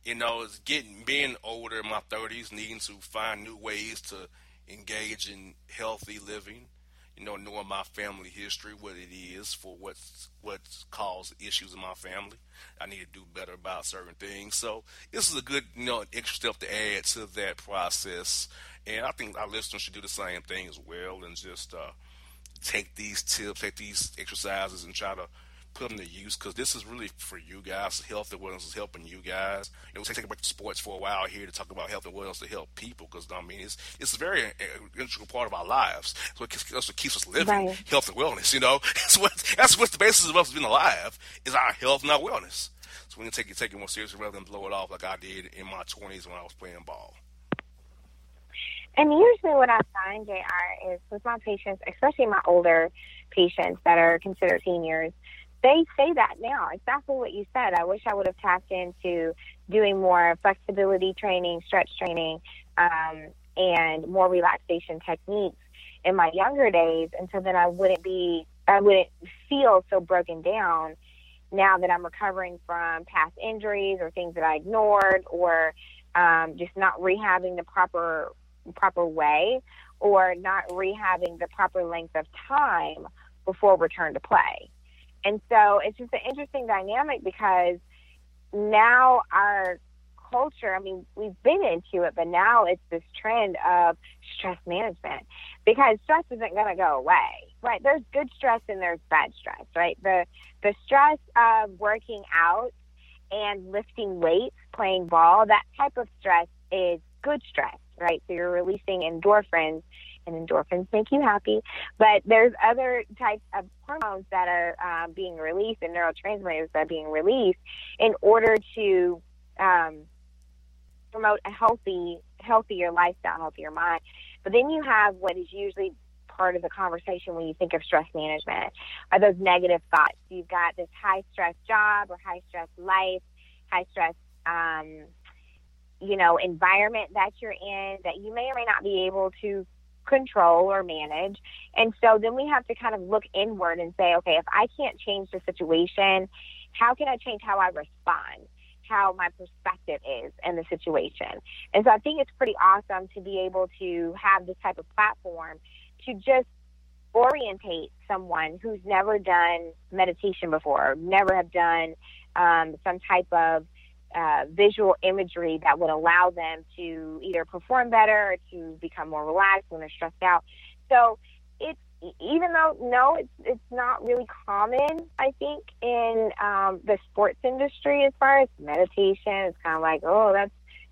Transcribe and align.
you 0.05 0.15
know, 0.15 0.43
it's 0.43 0.59
getting 0.59 1.03
being 1.05 1.35
older 1.43 1.79
in 1.79 1.89
my 1.89 2.01
thirties, 2.09 2.51
needing 2.51 2.79
to 2.79 2.93
find 2.99 3.43
new 3.43 3.57
ways 3.57 4.01
to 4.01 4.15
engage 4.69 5.29
in 5.29 5.55
healthy 5.69 6.19
living. 6.19 6.65
You 7.17 7.25
know, 7.25 7.35
knowing 7.35 7.67
my 7.67 7.83
family 7.83 8.29
history, 8.29 8.73
what 8.79 8.93
it 8.93 9.13
is 9.13 9.53
for 9.53 9.75
what's 9.79 10.29
what's 10.41 10.85
caused 10.91 11.33
issues 11.41 11.73
in 11.73 11.81
my 11.81 11.95
family. 11.95 12.37
I 12.79 12.85
need 12.85 12.99
to 12.99 13.19
do 13.19 13.25
better 13.33 13.53
about 13.53 13.85
certain 13.85 14.13
things. 14.13 14.55
So 14.55 14.83
this 15.11 15.29
is 15.29 15.37
a 15.37 15.41
good, 15.41 15.63
you 15.75 15.85
know, 15.85 16.03
extra 16.13 16.51
step 16.51 16.57
to 16.59 16.73
add 16.73 17.05
to 17.05 17.25
that 17.25 17.57
process. 17.57 18.47
And 18.85 19.05
I 19.05 19.11
think 19.11 19.37
our 19.37 19.47
listeners 19.47 19.81
should 19.81 19.93
do 19.93 20.01
the 20.01 20.07
same 20.07 20.41
thing 20.43 20.67
as 20.67 20.79
well, 20.79 21.23
and 21.25 21.35
just 21.35 21.73
uh, 21.73 21.91
take 22.63 22.95
these 22.95 23.23
tips, 23.23 23.61
take 23.61 23.75
these 23.75 24.11
exercises, 24.17 24.83
and 24.83 24.93
try 24.93 25.15
to 25.15 25.27
put 25.77 25.89
them 25.89 25.99
to 25.99 26.05
use 26.05 26.35
because 26.35 26.55
this 26.55 26.75
is 26.75 26.85
really 26.85 27.09
for 27.17 27.37
you 27.37 27.61
guys. 27.61 28.01
Health 28.01 28.31
and 28.33 28.41
wellness 28.41 28.67
is 28.67 28.73
helping 28.73 29.05
you 29.05 29.17
guys. 29.17 29.69
And 29.93 29.97
we'll 29.97 30.05
take 30.05 30.23
about 30.23 30.43
sports 30.43 30.79
for 30.79 30.95
a 30.95 30.97
while 30.97 31.25
here 31.25 31.45
to 31.45 31.51
talk 31.51 31.71
about 31.71 31.89
health 31.89 32.05
and 32.05 32.15
wellness 32.15 32.39
to 32.39 32.47
help 32.47 32.73
people 32.75 33.07
because 33.09 33.27
I 33.31 33.41
mean 33.41 33.59
it's 33.61 33.77
it's 33.99 34.13
a 34.13 34.17
very 34.17 34.45
uh, 34.45 34.49
integral 34.99 35.27
part 35.27 35.47
of 35.47 35.53
our 35.53 35.65
lives. 35.65 36.15
So 36.35 36.43
it 36.43 36.49
keeps, 36.49 36.63
that's 36.65 36.87
what 36.87 36.95
keeps 36.95 37.15
us 37.15 37.27
living. 37.27 37.67
Right. 37.67 37.83
Health 37.87 38.09
and 38.09 38.17
wellness, 38.17 38.53
you 38.53 38.59
know, 38.59 38.79
that's 38.95 39.17
what 39.17 39.31
that's 39.55 39.77
what 39.77 39.91
the 39.91 39.97
basis 39.97 40.29
of 40.29 40.35
us 40.35 40.51
being 40.51 40.65
alive 40.65 41.17
is 41.45 41.53
our 41.53 41.73
health 41.73 42.01
and 42.01 42.11
our 42.11 42.19
wellness. 42.19 42.69
So 43.09 43.19
we 43.19 43.23
can 43.23 43.31
take 43.31 43.51
it 43.51 43.57
take 43.57 43.73
it 43.73 43.77
more 43.77 43.87
seriously 43.87 44.19
rather 44.19 44.35
than 44.35 44.43
blow 44.43 44.65
it 44.67 44.73
off 44.73 44.91
like 44.91 45.03
I 45.03 45.17
did 45.17 45.47
in 45.53 45.65
my 45.65 45.83
twenties 45.87 46.27
when 46.27 46.37
I 46.37 46.43
was 46.43 46.53
playing 46.53 46.83
ball. 46.85 47.13
And 48.99 49.13
usually, 49.13 49.53
what 49.53 49.69
I 49.69 49.79
find, 49.93 50.25
JR, 50.25 50.91
is 50.91 50.99
with 51.11 51.23
my 51.23 51.37
patients, 51.45 51.83
especially 51.87 52.25
my 52.25 52.41
older 52.47 52.89
patients 53.29 53.79
that 53.85 53.99
are 53.99 54.17
considered 54.17 54.63
seniors, 54.65 55.13
they 55.63 55.85
say 55.97 56.13
that 56.13 56.35
now. 56.39 56.69
Exactly 56.73 57.15
what 57.15 57.33
you 57.33 57.45
said. 57.53 57.73
I 57.73 57.83
wish 57.83 58.01
I 58.05 58.13
would 58.13 58.27
have 58.27 58.37
tapped 58.37 58.71
into 58.71 59.33
doing 59.69 59.99
more 59.99 60.37
flexibility 60.41 61.13
training, 61.13 61.61
stretch 61.65 61.89
training, 61.97 62.39
um, 62.77 63.27
and 63.55 64.07
more 64.07 64.29
relaxation 64.29 64.99
techniques 65.05 65.57
in 66.05 66.15
my 66.15 66.31
younger 66.33 66.69
days, 66.69 67.09
and 67.17 67.27
so 67.31 67.39
that 67.39 67.55
I 67.55 67.67
wouldn't 67.67 68.03
be 68.03 68.45
I 68.67 68.81
wouldn't 68.81 69.07
feel 69.49 69.83
so 69.89 69.99
broken 69.99 70.41
down 70.41 70.95
now 71.51 71.77
that 71.77 71.89
I'm 71.89 72.03
recovering 72.03 72.59
from 72.65 73.05
past 73.05 73.33
injuries 73.41 73.99
or 74.01 74.11
things 74.11 74.35
that 74.35 74.43
I 74.43 74.55
ignored 74.57 75.23
or 75.27 75.73
um, 76.15 76.57
just 76.57 76.75
not 76.75 76.99
rehabbing 76.99 77.55
the 77.55 77.63
proper 77.63 78.33
proper 78.75 79.05
way 79.05 79.61
or 79.99 80.35
not 80.35 80.67
rehabbing 80.69 81.39
the 81.39 81.47
proper 81.55 81.83
length 81.83 82.15
of 82.15 82.25
time 82.47 83.07
before 83.45 83.77
return 83.77 84.13
to 84.13 84.19
play. 84.19 84.69
And 85.27 85.41
so 85.49 85.81
it's 85.83 85.97
just 85.97 86.13
an 86.13 86.21
interesting 86.29 86.67
dynamic 86.67 87.21
because 87.21 87.79
now 88.53 89.23
our 89.29 89.77
culture, 90.31 90.73
I 90.73 90.79
mean, 90.79 91.05
we've 91.15 91.35
been 91.43 91.61
into 91.65 92.05
it, 92.05 92.13
but 92.15 92.27
now 92.27 92.63
it's 92.63 92.81
this 92.89 93.03
trend 93.21 93.57
of 93.67 93.97
stress 94.37 94.57
management 94.65 95.25
because 95.65 95.97
stress 96.05 96.23
isn't 96.31 96.53
going 96.53 96.73
to 96.73 96.81
go 96.81 96.97
away, 96.97 97.51
right? 97.61 97.83
There's 97.83 98.03
good 98.13 98.29
stress 98.37 98.61
and 98.69 98.81
there's 98.81 99.01
bad 99.09 99.33
stress, 99.37 99.65
right? 99.75 99.97
The, 100.01 100.23
the 100.63 100.73
stress 100.85 101.17
of 101.35 101.77
working 101.77 102.23
out 102.33 102.71
and 103.29 103.69
lifting 103.69 104.21
weights, 104.21 104.55
playing 104.73 105.07
ball, 105.07 105.45
that 105.45 105.63
type 105.77 105.97
of 105.97 106.07
stress 106.21 106.47
is 106.71 107.01
good 107.21 107.41
stress, 107.49 107.77
right? 107.99 108.23
So 108.27 108.33
you're 108.33 108.49
releasing 108.49 109.01
endorphins 109.01 109.83
and 110.27 110.47
endorphins 110.47 110.87
make 110.91 111.11
you 111.11 111.21
happy. 111.21 111.61
But 111.97 112.21
there's 112.25 112.53
other 112.63 113.03
types 113.17 113.41
of 113.57 113.65
hormones 113.81 114.25
that 114.31 114.47
are 114.47 114.75
um, 114.83 115.13
being 115.13 115.37
released 115.37 115.81
and 115.81 115.95
neurotransmitters 115.95 116.71
that 116.73 116.79
are 116.79 116.85
being 116.85 117.09
released 117.09 117.59
in 117.99 118.13
order 118.21 118.55
to 118.75 119.21
um, 119.59 120.01
promote 121.11 121.39
a 121.45 121.51
healthy, 121.51 122.19
healthier 122.39 122.91
lifestyle, 122.91 123.37
healthier 123.37 123.71
mind. 123.71 124.01
But 124.43 124.53
then 124.53 124.69
you 124.69 124.83
have 124.83 125.15
what 125.15 125.37
is 125.37 125.47
usually 125.51 125.93
part 126.27 126.55
of 126.55 126.61
the 126.61 126.69
conversation 126.69 127.33
when 127.33 127.47
you 127.47 127.53
think 127.55 127.73
of 127.73 127.83
stress 127.83 128.05
management 128.13 128.71
are 129.11 129.19
those 129.19 129.35
negative 129.39 129.81
thoughts. 129.89 130.17
You've 130.29 130.47
got 130.47 130.75
this 130.77 130.87
high 131.01 131.23
stress 131.33 131.55
job 131.67 132.09
or 132.09 132.17
high 132.23 132.41
stress 132.49 132.67
life, 132.77 133.23
high 133.71 133.85
stress, 133.91 134.13
um, 134.45 135.05
you 135.99 136.15
know, 136.15 136.37
environment 136.37 137.09
that 137.15 137.31
you're 137.41 137.51
in 137.51 137.97
that 138.03 138.17
you 138.17 138.33
may 138.33 138.49
or 138.51 138.55
may 138.55 138.65
not 138.65 138.83
be 138.83 139.07
able 139.07 139.31
to 139.41 139.65
control 140.07 140.71
or 140.71 140.83
manage. 140.83 141.37
And 141.75 141.93
so 142.01 142.17
then 142.21 142.35
we 142.35 142.47
have 142.47 142.65
to 142.67 142.75
kind 142.75 142.95
of 142.95 143.01
look 143.01 143.23
inward 143.33 143.79
and 143.79 143.93
say, 143.97 144.15
okay, 144.15 144.37
if 144.39 144.45
I 144.47 144.67
can't 144.77 144.99
change 144.99 145.29
the 145.31 145.41
situation, 145.45 146.29
how 146.71 146.95
can 146.95 147.07
I 147.07 147.17
change 147.17 147.41
how 147.43 147.59
I 147.59 147.67
respond? 147.67 148.47
How 148.87 149.13
my 149.17 149.29
perspective 149.37 149.99
is 150.23 150.31
in 150.45 150.55
the 150.55 150.63
situation. 150.69 151.41
And 151.73 151.83
so 151.83 151.91
I 151.91 151.97
think 151.97 152.21
it's 152.21 152.31
pretty 152.37 152.55
awesome 152.55 153.09
to 153.15 153.21
be 153.21 153.39
able 153.45 153.69
to 153.79 154.15
have 154.21 154.45
this 154.45 154.55
type 154.63 154.77
of 154.77 154.85
platform 154.95 155.59
to 156.05 156.13
just 156.13 156.47
orientate 157.13 157.91
someone 158.07 158.59
who's 158.61 158.79
never 158.85 159.17
done 159.19 159.71
meditation 159.91 160.49
before, 160.51 160.95
never 160.97 161.35
have 161.35 161.51
done 161.51 161.95
um, 162.35 162.75
some 162.83 162.99
type 162.99 163.27
of 163.31 163.65
uh, 164.15 164.45
visual 164.49 164.95
imagery 165.01 165.59
that 165.63 165.79
would 165.79 165.89
allow 165.89 166.31
them 166.35 166.63
to 166.75 167.19
either 167.23 167.45
perform 167.45 167.89
better 167.89 168.33
or 168.33 168.37
to 168.51 168.77
become 168.81 169.09
more 169.09 169.25
relaxed 169.25 169.65
when 169.69 169.81
they're 169.81 169.89
stressed 169.89 170.21
out. 170.21 170.43
So 170.89 171.17
it's 171.59 171.79
even 172.21 172.53
though 172.53 172.77
no, 172.81 173.15
it's 173.15 173.29
it's 173.43 173.71
not 173.71 174.03
really 174.05 174.27
common. 174.45 175.09
I 175.17 175.31
think 175.39 175.63
in 175.81 176.31
um, 176.41 176.79
the 176.83 176.97
sports 177.11 177.39
industry 177.43 178.05
as 178.05 178.13
far 178.19 178.41
as 178.41 178.49
meditation, 178.59 179.33
it's 179.33 179.57
kind 179.63 179.75
of 179.75 179.81
like 179.81 180.01
oh 180.03 180.31
that's 180.33 180.51